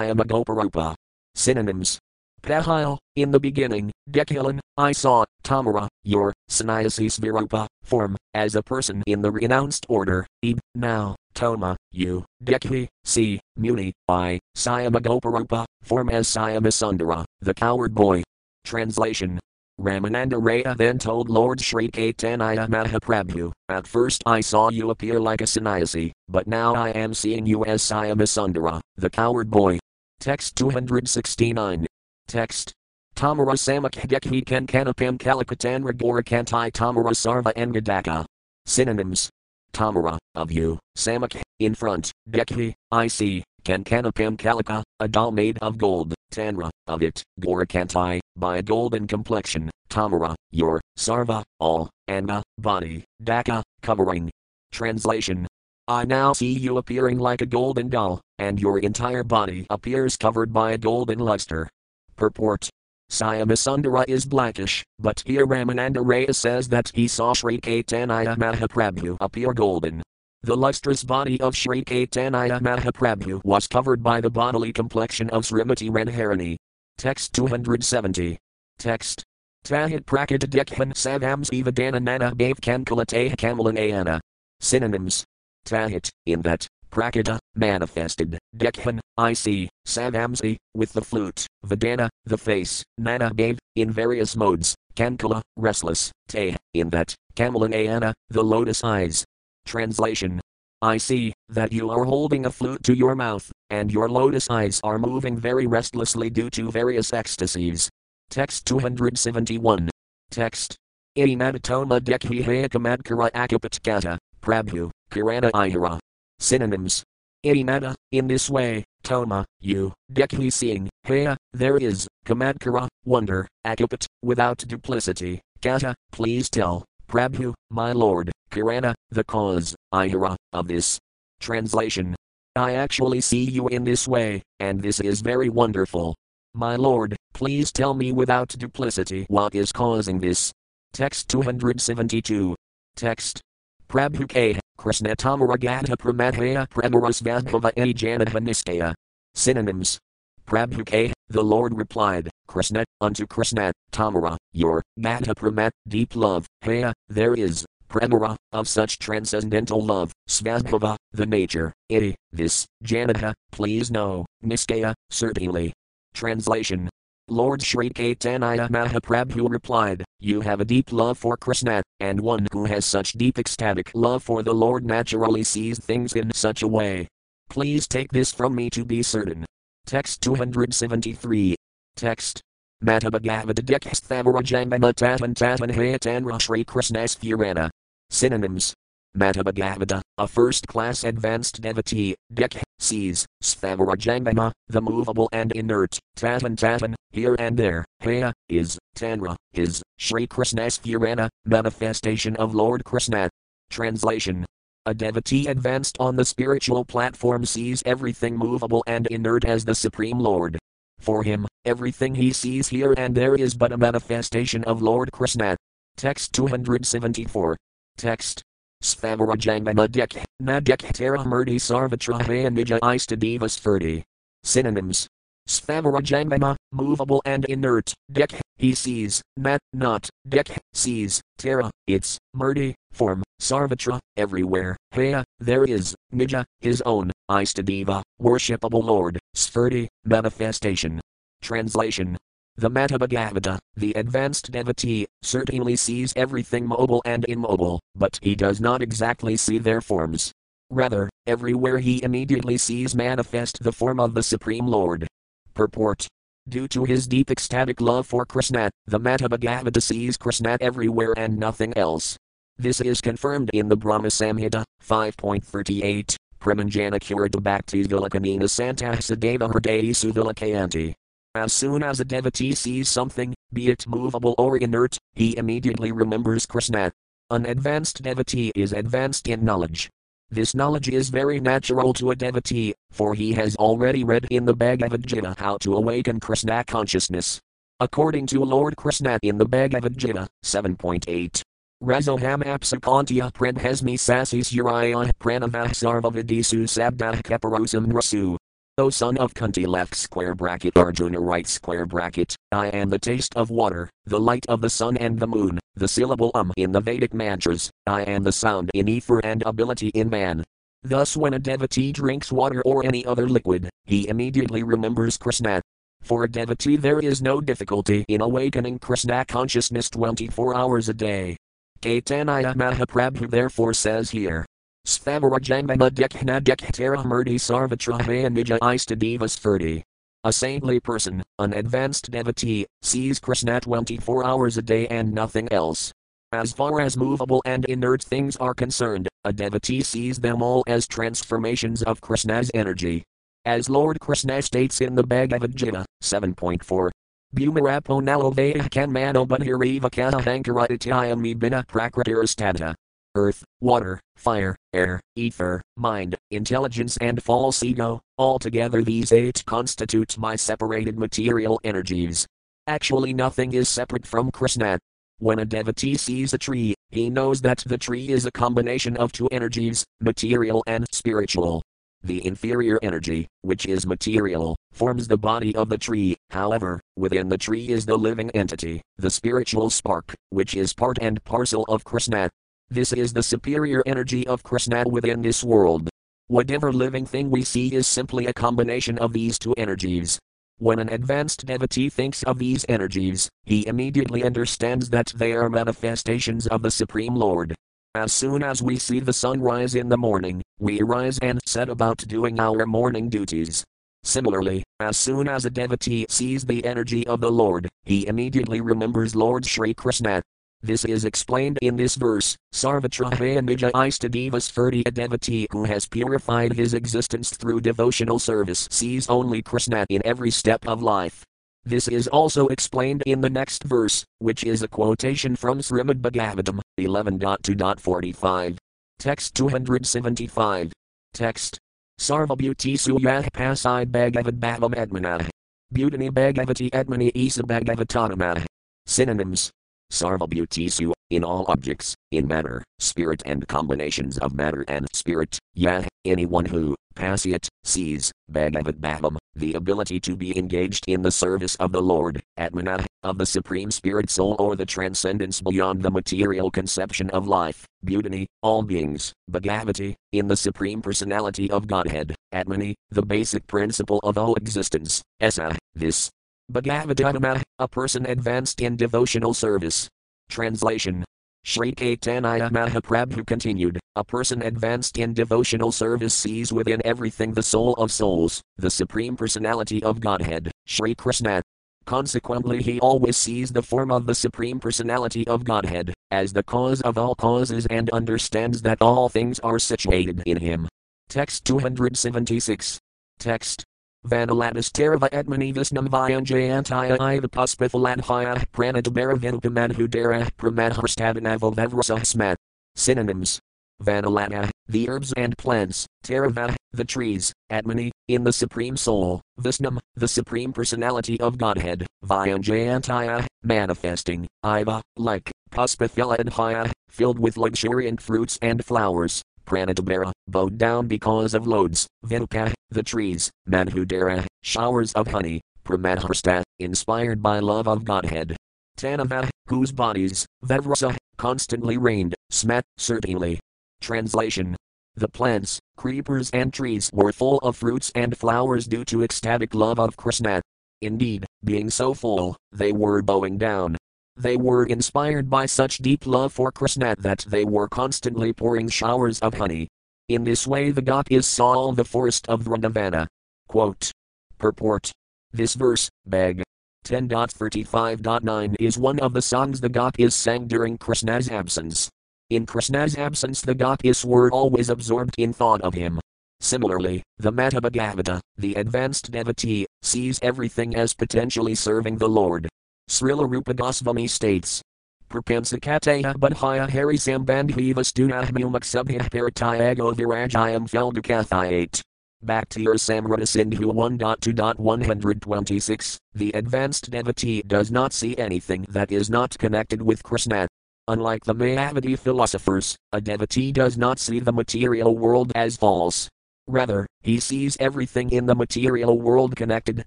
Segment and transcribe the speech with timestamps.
[0.00, 0.94] Ayamagoparupa.
[1.34, 1.98] Synonyms.
[2.42, 9.02] Pahile, in the beginning, Dekilan, I saw, Tamara, your, Sanyasis Virupa, form, as a person
[9.06, 16.28] in the renounced order, Eb, now, Toma, you, Dekhi, see, Muni, I, Sayamagoparupa, form as
[16.28, 18.22] Sayamisundara, the coward boy.
[18.64, 19.40] Translation.
[19.80, 25.42] Ramananda Raya then told Lord Sri Caitanya Mahaprabhu, At first I saw you appear like
[25.42, 29.78] a sannyasi, but now I am seeing you as Sayamisundara, the coward boy.
[30.20, 31.86] Text 269.
[32.26, 32.72] Text.
[33.14, 38.24] Tamara Samakhdekhi Kankanapam Kalakatanra Gorakantai Tamara Sarva Engadaka.
[38.66, 39.30] Synonyms.
[39.76, 45.76] Tamara, of you, Samak, in front, Dekhi, I see, Kankanapam Kalaka, a doll made of
[45.76, 53.04] gold, Tanra, of it, Gorakantai, by a golden complexion, Tamara, your, Sarva, all, Anga, body,
[53.22, 54.30] Daka, covering.
[54.72, 55.45] Translation.
[55.88, 60.52] I now see you appearing like a golden doll, and your entire body appears covered
[60.52, 61.68] by a golden luster.
[62.16, 62.68] Purport.
[63.08, 69.52] Sayamisundara is blackish, but here Ramananda Raya says that he saw Sri Caitanya Mahaprabhu appear
[69.52, 70.02] golden.
[70.42, 75.88] The lustrous body of Sri Caitanya Mahaprabhu was covered by the bodily complexion of Srimati
[75.88, 76.56] Radharani.
[76.98, 78.36] Text 270.
[78.76, 79.22] Text.
[79.64, 84.18] Tahit prakita dekhan savams evadana nana bhav kankalate kamalanayana.
[84.58, 85.24] Synonyms.
[85.66, 92.84] Tahit, in that, prakita, manifested, dekhan, I see, savamsi, with the flute, vadana, the face,
[92.98, 99.24] nana bhav, in various modes, kankala, restless, te, in that, kamalanayana, the lotus eyes.
[99.64, 100.40] Translation.
[100.82, 104.80] I see that you are holding a flute to your mouth, and your lotus eyes
[104.84, 107.90] are moving very restlessly due to various ecstasies.
[108.30, 109.90] Text 271.
[110.30, 110.76] Text.
[111.18, 115.98] Imadatoma dekhi hayakamadkara akapatkata, Prabhu, Kirana ihara.
[116.38, 117.04] Synonyms.
[117.44, 124.58] Imada, in this way, Toma, you, dekhi seeing, haya, there is, kamadkara, wonder, akapat, without
[124.58, 130.98] duplicity, kata, please tell, Prabhu, my lord, Kirana, the cause, ihara, of this.
[131.40, 132.16] Translation.
[132.56, 136.16] I actually see you in this way, and this is very wonderful.
[136.54, 140.52] My lord, please tell me without duplicity what is causing this.
[140.94, 142.56] Text 272.
[142.96, 143.42] Text.
[143.88, 148.94] Prabhuke, Krishna Tamaragata Pramadhaya Pramarasvadbhava Janadha Niskaya.
[149.34, 149.98] Synonyms.
[150.46, 157.34] Prabhuke, the Lord replied, Krishna, unto Krishna, Tamara, your, Gata Pramat, deep love, Haya, there
[157.34, 164.94] is, Pramara, of such transcendental love, Svadbhava, the nature, iti, this, Janadha, please know, Niskaya,
[165.10, 165.72] certainly.
[166.14, 166.88] Translation.
[167.28, 172.64] Lord Sri Caitanya Mahaprabhu replied, You have a deep love for Krishna, and one who
[172.66, 177.08] has such deep ecstatic love for the Lord naturally sees things in such a way.
[177.48, 179.46] Please take this from me to be certain.
[179.86, 181.56] Text 273.
[181.96, 182.40] Text.
[182.84, 187.70] Matabhagavadadeksthavarajangama tatan tatan hayatanra Sri Krishnas Purana.
[188.10, 188.74] Synonyms.
[189.16, 196.94] Matabhagavada, a first class advanced devotee, Dek, sees, Sthavarajangama, the movable and inert, Tatan Tatan,
[197.12, 203.30] here and there, Haya, is, Tanra, his, Sri Krishnas Purana, manifestation of Lord Krishna.
[203.70, 204.44] Translation.
[204.84, 210.18] A devotee advanced on the spiritual platform sees everything movable and inert as the Supreme
[210.18, 210.58] Lord.
[211.00, 215.56] For him, everything he sees here and there is but a manifestation of Lord Krishna.
[215.96, 217.56] Text 274.
[217.96, 218.42] Text.
[218.82, 224.02] Svavarajangama dek, nadek tera murti sarvatrahaya nija istadivas furti.
[224.44, 225.08] Synonyms.
[225.48, 233.22] Svavarajangama, movable and inert, dek, he sees, nat, not, dek, sees, Tara, its, murti, form,
[233.40, 241.00] sarvatra, everywhere, haya, there is, nija, his own, istadiva, worshipable Lord, sfurti, manifestation.
[241.42, 242.16] Translation.
[242.58, 248.80] The Matabhagavata, the advanced devotee, certainly sees everything mobile and immobile, but he does not
[248.80, 250.32] exactly see their forms.
[250.70, 255.06] Rather, everywhere he immediately sees manifest the form of the Supreme Lord.
[255.52, 256.08] Purport.
[256.48, 261.76] Due to his deep ecstatic love for Krishna, the Matabhagavata sees Krishna everywhere and nothing
[261.76, 262.16] else.
[262.56, 270.94] This is confirmed in the Brahma Samhita 5.38, Pramanjana Kurita Bhakti Vilakanina Santahsadeva Hridayi Suvilakayanti.
[271.36, 276.46] As soon as a devotee sees something, be it movable or inert, he immediately remembers
[276.46, 276.90] Krishna.
[277.28, 279.90] An advanced devotee is advanced in knowledge.
[280.30, 284.56] This knowledge is very natural to a devotee, for he has already read in the
[284.56, 287.38] Bhagavad Gita how to awaken Krishna consciousness.
[287.80, 291.42] According to Lord Krishna in the Bhagavad Gita 7.8.
[291.82, 298.38] Razoham apsakantya pradhasmi sasis uriah pranavah sarvavidisu sabdah keparosam rasu.
[298.78, 303.34] O son of Kunti left square bracket Arjuna right square bracket, I am the taste
[303.34, 306.80] of water, the light of the sun and the moon, the syllable um in the
[306.82, 310.44] Vedic mantras, I am the sound in ether and ability in man.
[310.82, 315.62] Thus when a devotee drinks water or any other liquid, he immediately remembers Krishna.
[316.02, 321.38] For a devotee there is no difficulty in awakening Krishna consciousness 24 hours a day.
[321.80, 324.44] Caitanya Mahaprabhu therefore says here,
[324.86, 329.82] Svavarajangama dekhna dekhtera murti sarvatrahaya istadivas.
[330.22, 335.92] A saintly person, an advanced devotee, sees Krishna 24 hours a day and nothing else.
[336.30, 340.86] As far as movable and inert things are concerned, a devotee sees them all as
[340.86, 343.02] transformations of Krishna's energy.
[343.44, 346.90] As Lord Krishna states in the Bhagavad Gita 7.4,
[347.34, 352.76] Bhumarapo nalovaya kanmano bunhiriva kahankara bina prakritirastata
[353.16, 360.36] earth, water, fire, air, ether, mind, intelligence, and false ego, altogether these eight constitute my
[360.36, 362.26] separated material energies.
[362.66, 364.78] Actually, nothing is separate from Krishna.
[365.18, 369.12] When a devotee sees a tree, he knows that the tree is a combination of
[369.12, 371.62] two energies, material and spiritual.
[372.02, 377.38] The inferior energy, which is material, forms the body of the tree, however, within the
[377.38, 382.28] tree is the living entity, the spiritual spark, which is part and parcel of Krishna.
[382.68, 385.88] This is the superior energy of Krishna within this world.
[386.26, 390.18] Whatever living thing we see is simply a combination of these two energies.
[390.58, 396.48] When an advanced devotee thinks of these energies, he immediately understands that they are manifestations
[396.48, 397.54] of the Supreme Lord.
[397.94, 401.68] As soon as we see the sun rise in the morning, we rise and set
[401.68, 403.62] about doing our morning duties.
[404.02, 409.14] Similarly, as soon as a devotee sees the energy of the Lord, he immediately remembers
[409.14, 410.20] Lord Sri Krishna,
[410.66, 412.36] this is explained in this verse.
[412.52, 419.08] Sarvatrahaya Nija Istadivas Furti a devotee who has purified his existence through devotional service sees
[419.08, 421.24] only Krishna in every step of life.
[421.64, 426.60] This is also explained in the next verse, which is a quotation from Srimad Bhagavatam
[426.78, 428.56] 11.2.45.
[428.98, 430.72] Text 275.
[431.12, 431.58] Text.
[431.98, 435.28] Sarva Sarvabhuti Suyah Pasai Bhagavad Bhavam Admanah.
[435.74, 438.44] Bhutani Bhagavati Admani Isa Bhagavatanamah.
[438.86, 439.50] Synonyms
[439.92, 446.44] Sarvabhutisu, in all objects, in matter, spirit and combinations of matter and spirit, yah, anyone
[446.44, 451.82] who, pasyat, sees, Bhagavad Bhavam, the ability to be engaged in the service of the
[451.82, 457.28] Lord, Atmana, of the Supreme Spirit Soul or the transcendence beyond the material conception of
[457.28, 464.00] life, Bhutani, all beings, Bhagavati, in the Supreme Personality of Godhead, Atmani, the basic principle
[464.02, 466.10] of all existence, Esa, this,
[466.52, 469.88] Bhagavadhanama, a person advanced in devotional service.
[470.28, 471.04] Translation
[471.44, 477.74] Sri Caitanya Mahaprabhu continued, a person advanced in devotional service sees within everything the soul
[477.74, 481.42] of souls, the supreme personality of Godhead, Sri Krishna.
[481.84, 486.80] Consequently, he always sees the form of the supreme personality of Godhead, as the cause
[486.82, 490.68] of all causes and understands that all things are situated in him.
[491.08, 492.80] Text 276.
[493.20, 493.64] Text
[494.06, 502.36] Vanalatis Tarava Edmanivasnam Vyanjayantaya Ivapuspithaladhaya Pranadabaravinapamadhudara Pramadharstavanavo Vavrasahsmat.
[502.76, 503.40] Synonyms.
[503.82, 510.08] Vanalata, the herbs and plants, Tarava, the trees, Atmani, in the Supreme Soul, Visnam, the
[510.08, 519.22] Supreme Personality of Godhead, Vyanjayantaya, manifesting, Iva, like, Puspithaladhaya, filled with luxuriant fruits and flowers,
[519.46, 527.22] Pranadabara, bowed down because of loads, Vinuka, the trees, Madhudara, showers of honey, Pramadharsta, inspired
[527.22, 528.36] by love of Godhead.
[528.76, 533.40] Tanava, whose bodies, Vavrasa, constantly rained, Smat, certainly.
[533.80, 534.56] Translation
[534.94, 539.78] The plants, creepers, and trees were full of fruits and flowers due to ecstatic love
[539.78, 540.42] of Krishna.
[540.82, 543.76] Indeed, being so full, they were bowing down,
[544.16, 549.20] they were inspired by such deep love for Krishna that they were constantly pouring showers
[549.20, 549.68] of honey.
[550.08, 553.08] In this way, the gopis saw all the forest of Vrindavana.
[553.48, 553.90] Quote.
[554.38, 554.92] Purport.
[555.32, 556.44] This verse, Bag
[556.84, 561.90] 10.35.9 is one of the songs the gopis sang during Krishna's absence.
[562.30, 565.98] In Krishna's absence, the gopis were always absorbed in thought of him.
[566.38, 572.48] Similarly, the Madhubhagavata, the advanced devotee, sees everything as potentially serving the Lord.
[572.88, 574.62] Srila Rupa Goswami states.
[575.08, 581.80] Prapansakateya budhaya hari sambandhivastunahmumaksubhih paratayago virajayam feldukathayate.
[582.22, 589.82] Bhakti Rasamrita Sindhu 1.2.126 The advanced devotee does not see anything that is not connected
[589.82, 590.48] with Krishna.
[590.88, 596.08] Unlike the Mayavadi philosophers, a devotee does not see the material world as false.
[596.48, 599.86] Rather, he sees everything in the material world connected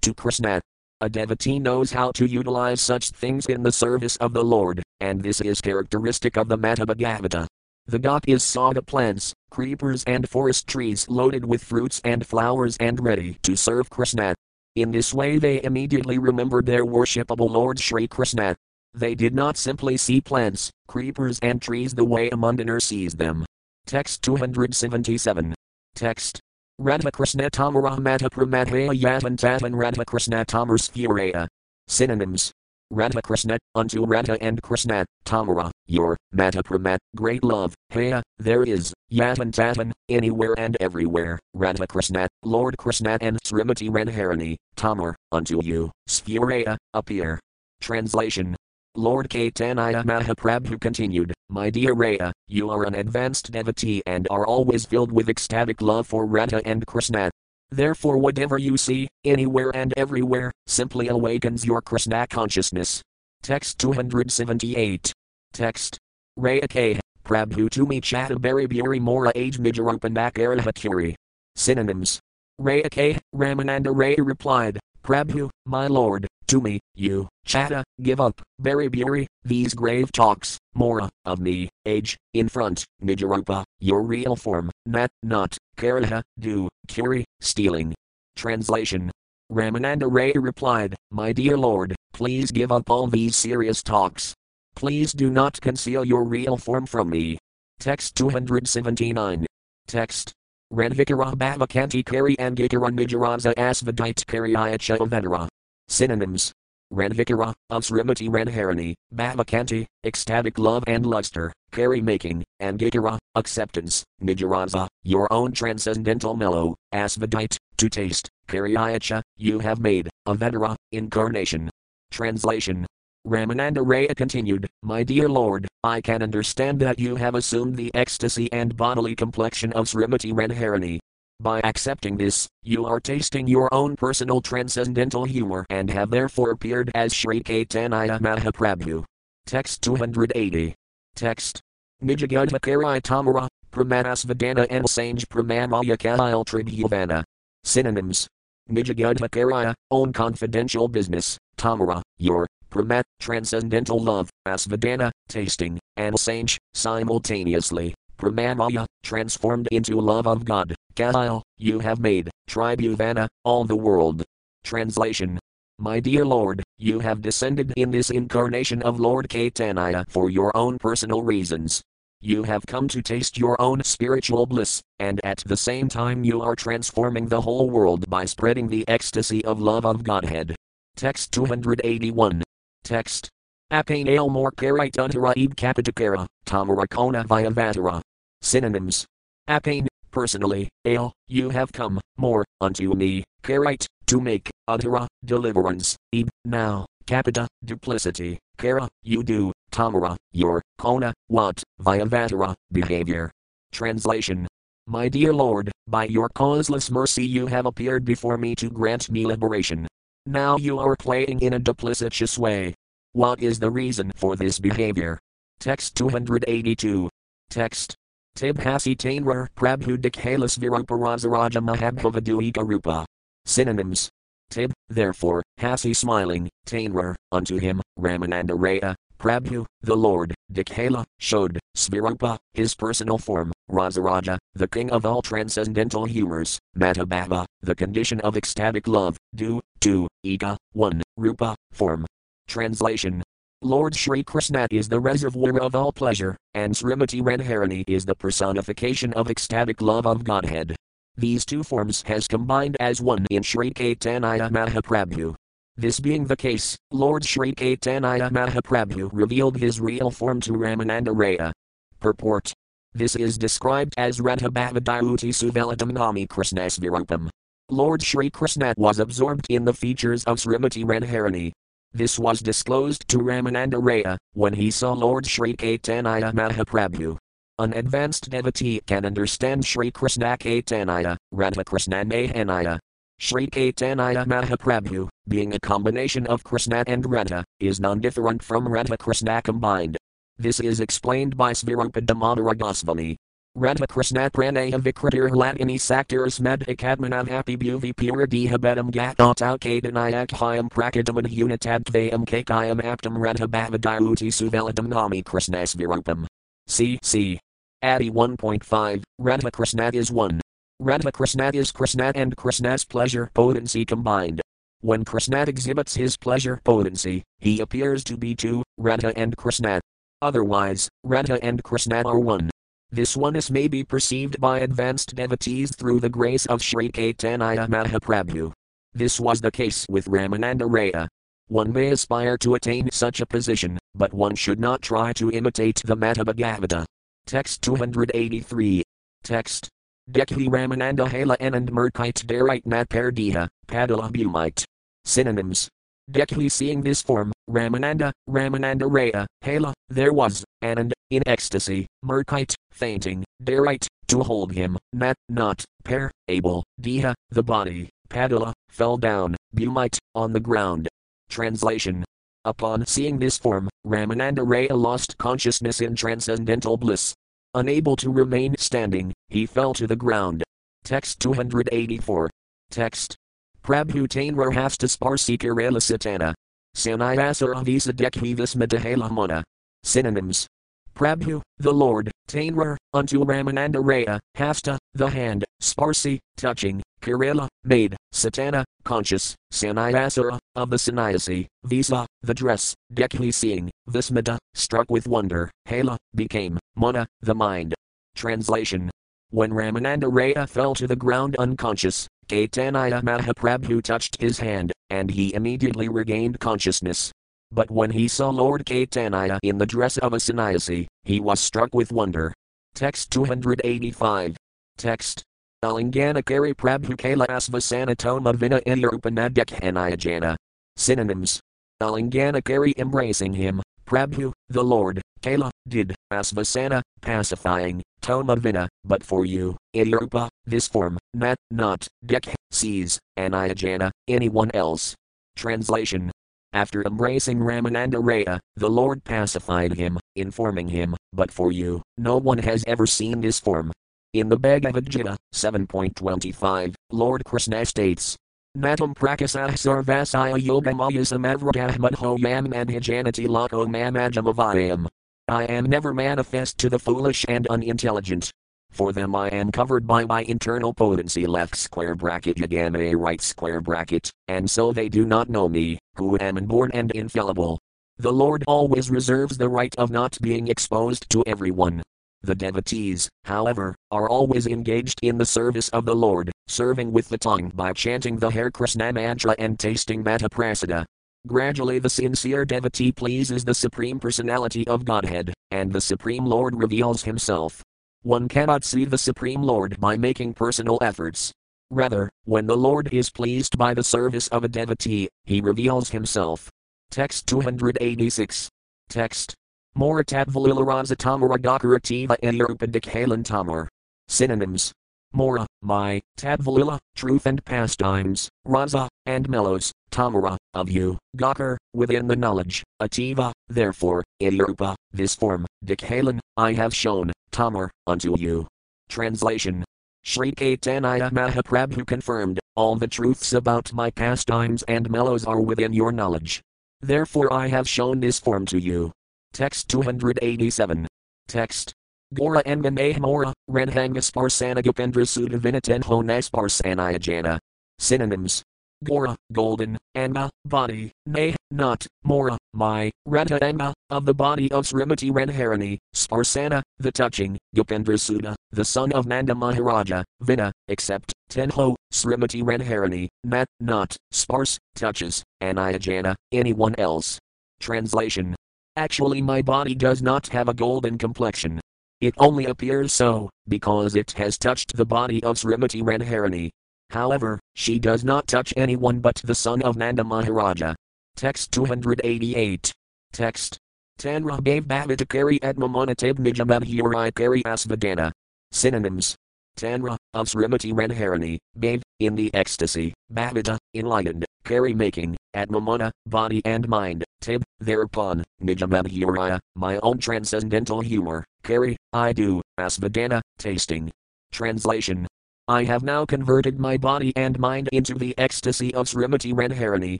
[0.00, 0.60] to Krishna.
[1.02, 5.22] A devotee knows how to utilize such things in the service of the Lord, and
[5.22, 7.46] this is characteristic of the Madhya
[7.86, 13.00] The god is saga plants, creepers, and forest trees loaded with fruits and flowers and
[13.00, 14.34] ready to serve Krishna.
[14.76, 18.54] In this way, they immediately remembered their worshipable Lord Sri Krishna.
[18.92, 23.46] They did not simply see plants, creepers, and trees the way a mundaner sees them.
[23.86, 25.54] Text 277.
[25.94, 26.42] Text
[26.82, 31.46] Radha Krishna Tamara Mata Pramadhaya Yatan Tatan Radha Krishna Tamar Sphuraya.
[31.88, 32.52] Synonyms.
[32.90, 38.94] Radha Krishna, unto Radha and Krishna, Tamara, your, Mata Pramat, great love, Haya, there is,
[39.12, 45.90] Yatan Tatan, anywhere and everywhere, Radha Krishna, Lord Krishna and Srimati Radharani, Tamar, unto you,
[46.08, 47.38] Sphuraya, appear.
[47.82, 48.56] Translation
[48.96, 54.84] Lord Caitanya Mahaprabhu continued, My dear Raya, you are an advanced devotee and are always
[54.84, 57.30] filled with ecstatic love for Radha and Krishna.
[57.70, 63.00] Therefore, whatever you see, anywhere and everywhere, simply awakens your Krishna consciousness.
[63.42, 65.12] Text 278.
[65.52, 65.96] Text.
[66.36, 66.98] Raya K.
[67.24, 71.14] Prabhu to me Chatabari Buri Mora Age Nijarupanak Arahakuri.
[71.54, 72.18] Synonyms.
[72.60, 73.18] Raya K.
[73.32, 79.72] Ramananda Raya replied, Prabhu, my lord, to me, you, Chatta, give up, Bari Buri, these
[79.72, 86.22] grave talks, Mora, of me, age, in front, Nijarupa, your real form, Nat, not, Karaha,
[86.38, 87.94] do, Kuri, stealing.
[88.36, 89.10] Translation.
[89.50, 94.34] Ramananda Ray replied, My dear Lord, please give up all these serious talks.
[94.74, 97.38] Please do not conceal your real form from me.
[97.78, 99.46] Text 279.
[99.86, 100.32] Text.
[100.72, 105.48] Radvikara Bhavakanti Kari Angikara Nijaraza Asvadite Kari Ayacha Vedara.
[105.88, 106.52] Synonyms
[106.92, 115.32] Ranvikara, of Srimati Radharani, Bhavakanti, ecstatic love and luster, carry making, Angikara, acceptance, Nijaraza, your
[115.32, 121.70] own transcendental mellow, Asvadite, to taste, Karyacha, you have made, a Avedara, incarnation.
[122.10, 122.86] Translation
[123.26, 128.50] Ramananda Raya continued, My dear Lord, I can understand that you have assumed the ecstasy
[128.52, 131.00] and bodily complexion of Srimati Radharani,
[131.40, 136.90] by accepting this, you are tasting your own personal transcendental humor and have therefore appeared
[136.94, 139.04] as Sri Caitanya Mahaprabhu.
[139.46, 140.74] Text 280.
[141.16, 141.62] Text.
[142.04, 147.24] Nijagudhakarai Tamara, Pramanasvadana and Sange Pramamaya Kail Tribhuvana.
[147.64, 148.28] Synonyms.
[148.70, 157.94] Nijagudhakarai, own confidential business, Tamara, your, Pramat, transcendental love, Asvadana, tasting, and Sange, simultaneously.
[158.16, 164.22] Pramamaya, transformed into love of God, Kail, you have made, Tribhuvana, all the world.
[164.62, 165.38] Translation
[165.78, 170.78] My dear Lord, you have descended in this incarnation of Lord Caitanya for your own
[170.78, 171.82] personal reasons.
[172.20, 176.42] You have come to taste your own spiritual bliss, and at the same time you
[176.42, 180.54] are transforming the whole world by spreading the ecstasy of love of Godhead.
[180.96, 182.42] Text 281.
[182.84, 183.28] Text.
[183.72, 188.00] Apane Ailmore Karitantara Eb Kapitakara, Tamarakona Vyavatara.
[188.42, 189.06] Synonyms.
[189.48, 196.28] Apane, personally, Ale, you have come, more, unto me, Karite, to make, Adhara, deliverance, Eb,
[196.44, 203.30] now, Kapita, duplicity, Kara, you do, Tamara, your, Kona, what, Vyavatara, behavior.
[203.72, 204.48] Translation.
[204.86, 209.26] My dear Lord, by your causeless mercy you have appeared before me to grant me
[209.26, 209.86] liberation.
[210.26, 212.74] Now you are playing in a duplicitous way.
[213.12, 215.18] What is the reason for this behavior?
[215.58, 217.08] Text 282.
[217.48, 217.94] Text.
[218.36, 223.06] Tibhasi Tainrar Prabhu Dikhalas Viruparaja Mahabhavaduika Rupa.
[223.46, 224.10] Synonyms.
[224.50, 232.36] Tib, therefore, Hasi smiling, Tainrar, unto him, Ramananda Raya, Prabhu, the Lord, Dikhala, showed, Svirupa,
[232.52, 238.86] his personal form, Rasaraja, the king of all transcendental humors, Matabhava, the condition of ecstatic
[238.86, 242.06] love, Du, Tu, Ika, one, Rupa, form.
[242.48, 243.22] Translation
[243.62, 249.12] Lord Sri Krishna is the reservoir of all pleasure, and Srimati Radharani is the personification
[249.12, 250.74] of ecstatic love of Godhead.
[251.16, 255.34] These two forms has combined as one in Sri Caitanya Mahaprabhu.
[255.76, 261.52] This being the case, Lord Sri Caitanya Mahaprabhu revealed his real form to Ramananda Raya.
[262.00, 262.54] Purport.
[262.92, 267.28] This is described as Radha Bhavadayuti Suveladam Nami Krishnasvirupam.
[267.70, 271.52] Lord Sri Krishna was absorbed in the features of Srimati Radharani,
[271.92, 277.16] this was disclosed to Ramananda Raya when he saw Lord Sri Caitanya Mahaprabhu.
[277.58, 282.78] An advanced devotee can understand Sri Krishna Caitanya, Radha Krishna Mahanaya.
[283.18, 289.42] Sri Caitanya Mahaprabhu, being a combination of Krishna and Radha, is non-different from Radha Krishna
[289.42, 289.98] combined.
[290.40, 293.18] This is explained by Svarupa Damodara Goswami.
[293.54, 301.26] Radha Krishna Pranaya Vikratir Latini Saktiras Madhikadmanav Happy Bhuvi Pura Dihabedam Gatotau Kadanayak Hyam Prakadaman
[301.26, 306.24] Unitadkvayam Kakayam Aptam Radha Bhavadaruti Suveladam Nami Krishnas Virupam.
[306.66, 306.98] C.
[307.02, 307.38] C.
[307.82, 310.40] Adi 1.5 Radha Krishna is 1.
[310.78, 314.40] Radha Krishna is Krishna and Krishna's pleasure potency combined.
[314.80, 319.79] When Krishna exhibits his pleasure potency, he appears to be two, Radha and Krishna.
[320.22, 322.50] Otherwise, Radha and Krishna are one.
[322.92, 328.52] This oneness may be perceived by advanced devotees through the grace of Sri Caitanya Mahaprabhu.
[328.92, 331.06] This was the case with Ramananda Raya.
[331.48, 335.80] One may aspire to attain such a position, but one should not try to imitate
[335.84, 336.84] the Madhya
[337.26, 338.82] Text 283.
[339.22, 339.68] Text.
[340.10, 344.64] Dekhi Ramananda Hala Anand Murkite Darite Nat Pardiha, Padala Bumite.
[345.04, 345.68] Synonyms.
[346.10, 353.24] Dekhi seeing this form, Ramananda, Ramananda Raya, Hala, there was, Anand, in ecstasy, Murkite, fainting,
[353.42, 359.98] Darite, to hold him, Nat, not, Per, able, Diha, the body, Padala, fell down, Bumite,
[360.14, 360.88] on the ground.
[361.28, 362.04] Translation.
[362.44, 367.14] Upon seeing this form, Ramananda Raya lost consciousness in transcendental bliss.
[367.54, 370.44] Unable to remain standing, he fell to the ground.
[370.84, 372.30] Text 284.
[372.70, 373.16] Text.
[373.62, 376.32] Prabhu Tainrar hasta sparsi satana.
[376.76, 379.42] Sanayasara visa dekhi vismadahala mona.
[379.82, 380.46] Synonyms.
[380.94, 388.64] Prabhu, the Lord, Tainrar, unto Ramananda Raya, hasta, the hand, sparsi, touching, kirela, made, satana,
[388.84, 395.96] conscious, sannyasara, of the sannyasi, visa, the dress, dekhi seeing, vismada, struck with wonder, hala,
[396.14, 397.74] became, mana, the mind.
[398.14, 398.89] Translation.
[399.30, 405.32] When Ramananda Raya fell to the ground unconscious, Caitanya Mahaprabhu touched his hand, and he
[405.34, 407.12] immediately regained consciousness.
[407.52, 411.72] But when he saw Lord Caitanya in the dress of a sannyasi, he was struck
[411.72, 412.34] with wonder.
[412.74, 414.36] Text 285.
[414.76, 415.22] Text.
[415.64, 420.34] Alinganakari Prabhu Kala Asvasanatoma Vina Irupanadekhanayajana.
[420.76, 421.40] Synonyms.
[421.80, 429.56] Alinganakari embracing him, Prabhu, the Lord, Kala, did, Asvasana, pacifying, Toma Vina, but for you,
[429.74, 434.94] Irupa, this form, Nat, not, Dek, sees, Anayajana, anyone else.
[435.36, 436.10] Translation.
[436.52, 442.38] After embracing Ramananda Raya, the Lord pacified him, informing him, but for you, no one
[442.38, 443.70] has ever seen this form.
[444.12, 448.16] In the Bhagavad Gita 7.25, Lord Krishna states,
[448.58, 454.88] Natam prakasah sarvasaya yogamaya samavratahmadho yam madhijanati lako mamajamavayam.
[455.30, 458.32] I am never manifest to the foolish and unintelligent.
[458.72, 463.60] For them I am covered by my internal potency left square bracket yagame right square
[463.60, 467.60] bracket, and so they do not know me, who am inborn and infallible.
[467.98, 471.80] The Lord always reserves the right of not being exposed to everyone.
[472.22, 477.18] The devotees, however, are always engaged in the service of the Lord, serving with the
[477.18, 480.84] tongue by chanting the Hare Krishna mantra and tasting Prasada.
[481.26, 487.02] Gradually, the sincere devotee pleases the Supreme Personality of Godhead, and the Supreme Lord reveals
[487.02, 487.62] Himself.
[488.02, 491.30] One cannot see the Supreme Lord by making personal efforts.
[491.70, 496.50] Rather, when the Lord is pleased by the service of a devotee, He reveals Himself.
[496.90, 498.48] Text 286.
[498.88, 499.34] Text.
[499.76, 503.68] Moratadvalilaraza tamara dakarativa Ayurupadic tamar.
[504.08, 504.72] Synonyms.
[505.12, 512.16] Mora, my, Tadvalila, truth and pastimes, Raza, and mellows, Tamara, of you, Gakar, within the
[512.16, 518.46] knowledge, Ativa, therefore, Irupa, this form, Dikhalan, I have shown, Tamar, unto you.
[518.88, 519.64] Translation.
[520.02, 525.92] Sri Caitanya Mahaprabhu confirmed, all the truths about my pastimes and mellows are within your
[525.92, 526.40] knowledge.
[526.80, 528.92] Therefore I have shown this form to you.
[529.32, 530.86] Text 287.
[531.28, 531.72] Text.
[532.12, 537.38] Gora Enga Mahmora, Renhanga Sparsana Gopendra Sudavinaten Honas Parsanayajana.
[537.78, 538.42] Synonyms.
[538.82, 545.12] Gora, golden, Anga, body, Nay, not, Mora, my, Radha Anga, of the body of Srimati
[545.12, 552.42] Radharani, Sparsana, the touching, Gopendra Sudha, the son of Nanda Maharaja, Vina, except, Tenho, Srimati
[552.42, 557.18] Radharani, Nat, not, Spars, touches, Anayajana, anyone else.
[557.60, 558.34] Translation
[558.76, 561.60] Actually, my body does not have a golden complexion.
[562.00, 566.50] It only appears so, because it has touched the body of Srimati Radharani.
[566.88, 570.74] However, she does not touch anyone but the son of Nanda Maharaja.
[571.16, 572.72] Text 288.
[573.12, 573.58] Text.
[573.98, 578.10] Tanra Bhav Bhavatakari Atmamonatib Nijamabhuri Kari Asvadana.
[578.50, 579.16] Synonyms.
[579.56, 586.68] Tanra, of Srimati Radharani, Bhav, in the ecstasy, Bhavata, enlightened, carry making, Atmamana, body and
[586.68, 593.92] mind, Tib, thereupon, Nijamabhuraya, my own transcendental humor, carry, I do, Asvadana, tasting.
[594.32, 595.06] Translation
[595.46, 599.98] I have now converted my body and mind into the ecstasy of Srimati Radharani,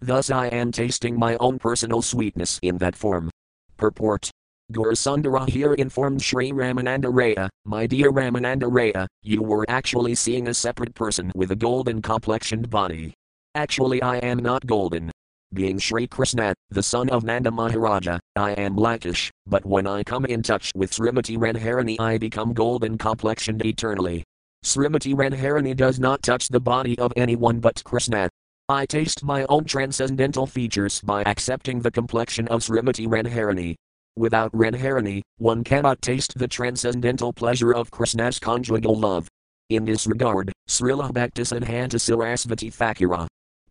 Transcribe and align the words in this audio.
thus 0.00 0.28
I 0.30 0.48
am 0.48 0.70
tasting 0.70 1.18
my 1.18 1.36
own 1.36 1.58
personal 1.58 2.02
sweetness 2.02 2.58
in 2.60 2.76
that 2.76 2.94
form. 2.94 3.30
Purport 3.78 4.30
Gaurasundara 4.70 5.48
here 5.48 5.72
informed 5.72 6.20
Sri 6.20 6.52
Ramananda 6.52 7.06
Raya, 7.06 7.48
my 7.64 7.86
dear 7.86 8.12
Ramananda 8.12 8.64
Raya, 8.64 9.06
you 9.22 9.42
were 9.42 9.64
actually 9.68 10.14
seeing 10.14 10.48
a 10.48 10.54
separate 10.54 10.94
person 10.94 11.32
with 11.34 11.52
a 11.52 11.56
golden 11.56 12.02
complexioned 12.02 12.68
body. 12.68 13.14
Actually, 13.56 14.02
I 14.02 14.18
am 14.18 14.40
not 14.40 14.66
golden. 14.66 15.10
Being 15.54 15.78
Sri 15.78 16.06
Krishna, 16.06 16.52
the 16.68 16.82
son 16.82 17.08
of 17.08 17.24
Nanda 17.24 17.50
Maharaja, 17.50 18.18
I 18.36 18.50
am 18.52 18.74
blackish, 18.74 19.32
but 19.46 19.64
when 19.64 19.86
I 19.86 20.02
come 20.04 20.26
in 20.26 20.42
touch 20.42 20.70
with 20.74 20.90
Srimati 20.90 21.38
Radharani, 21.38 21.98
I 21.98 22.18
become 22.18 22.52
golden 22.52 22.98
complexioned 22.98 23.64
eternally. 23.64 24.24
Srimati 24.62 25.14
Radharani 25.14 25.74
does 25.74 25.98
not 25.98 26.22
touch 26.22 26.48
the 26.48 26.60
body 26.60 26.98
of 26.98 27.14
anyone 27.16 27.58
but 27.58 27.82
Krishna. 27.82 28.28
I 28.68 28.84
taste 28.84 29.24
my 29.24 29.46
own 29.48 29.64
transcendental 29.64 30.46
features 30.46 31.00
by 31.00 31.22
accepting 31.22 31.80
the 31.80 31.90
complexion 31.90 32.46
of 32.48 32.60
Srimati 32.60 33.06
Radharani. 33.06 33.74
Without 34.18 34.52
Radharani, 34.52 35.22
one 35.38 35.64
cannot 35.64 36.02
taste 36.02 36.38
the 36.38 36.46
transcendental 36.46 37.32
pleasure 37.32 37.72
of 37.72 37.90
Krishna's 37.90 38.38
conjugal 38.38 38.96
love. 38.96 39.28
In 39.70 39.86
this 39.86 40.06
regard, 40.06 40.52
Srila 40.68 41.10
Bhaktisiddhanta 41.10 41.96
Sarasvati 41.96 42.70
Thakura 42.70 43.26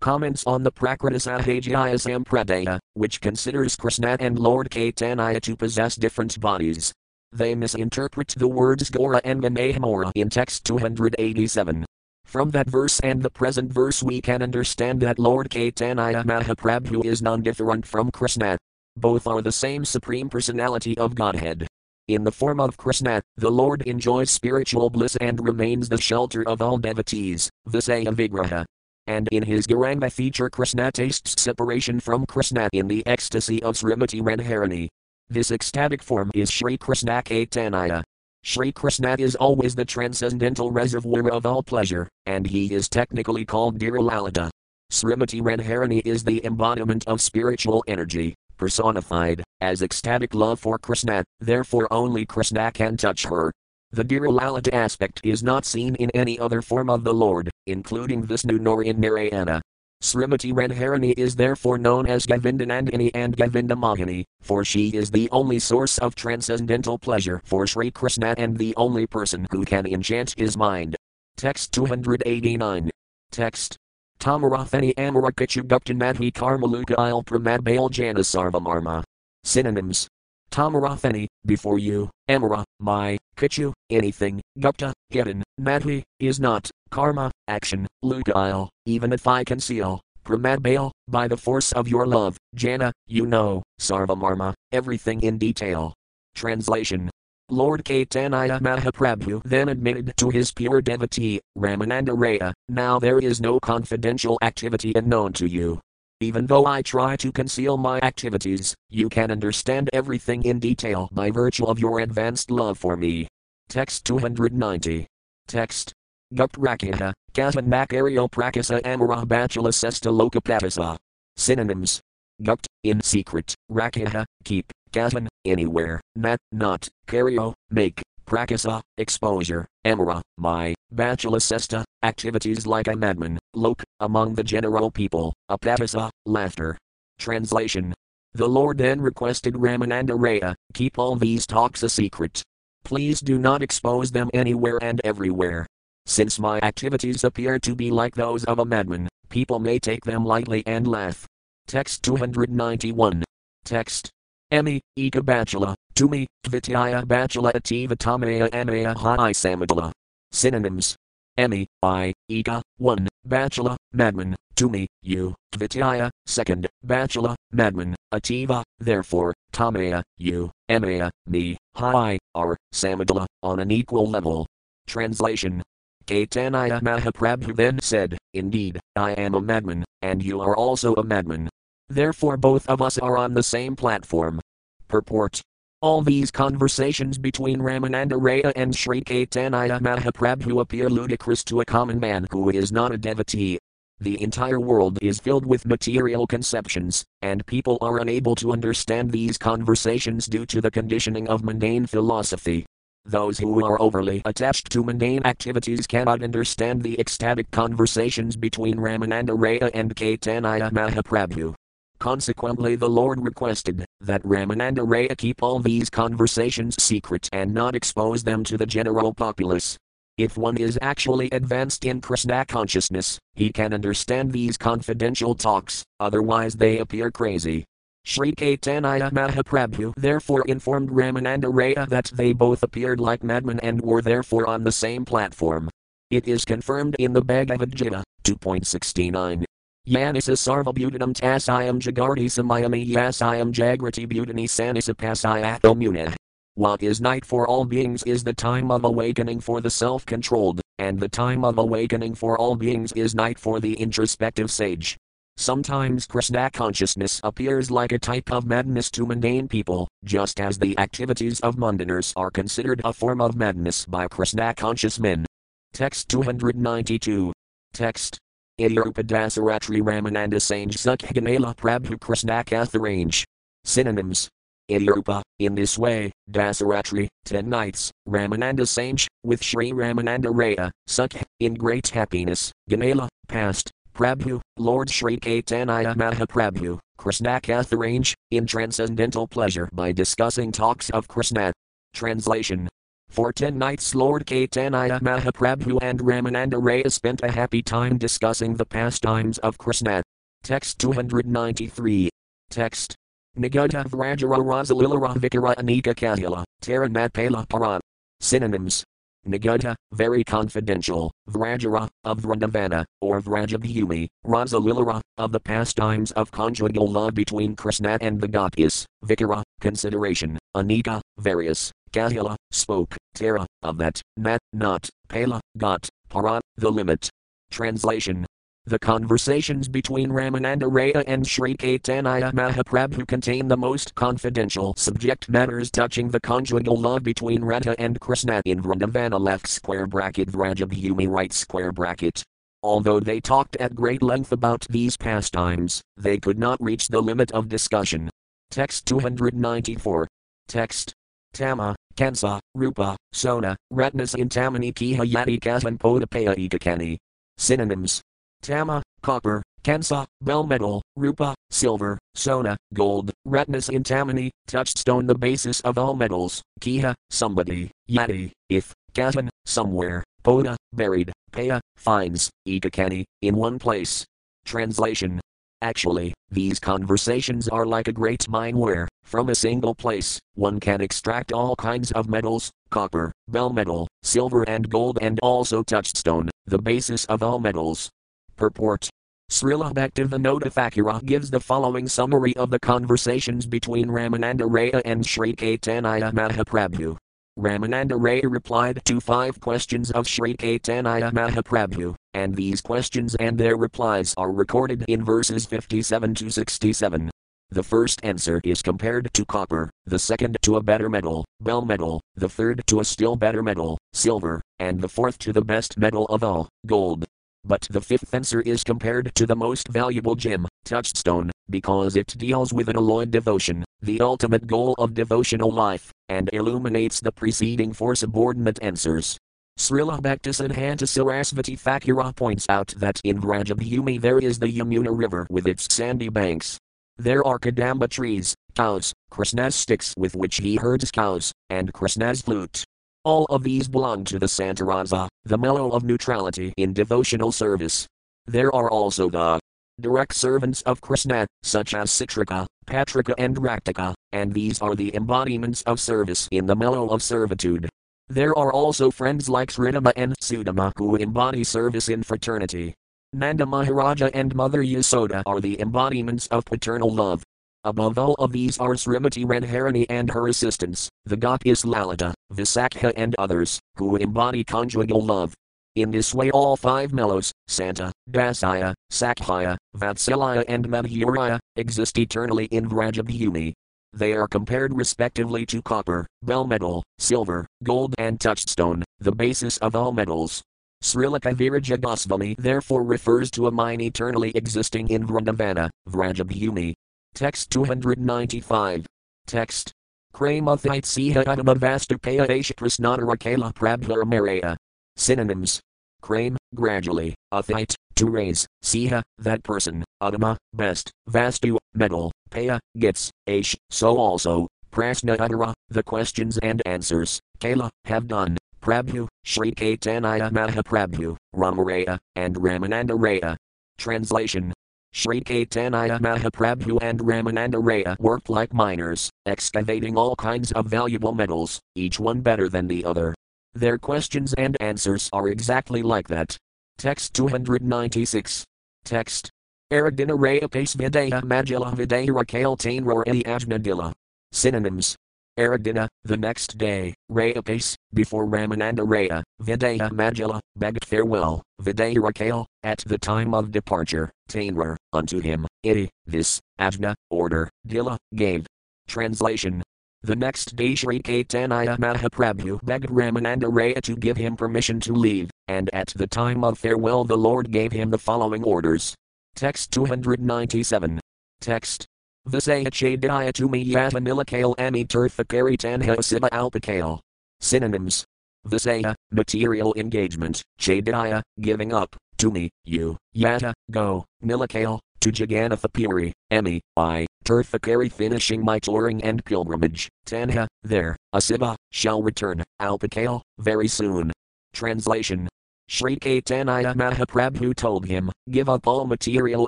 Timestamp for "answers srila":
428.63-430.01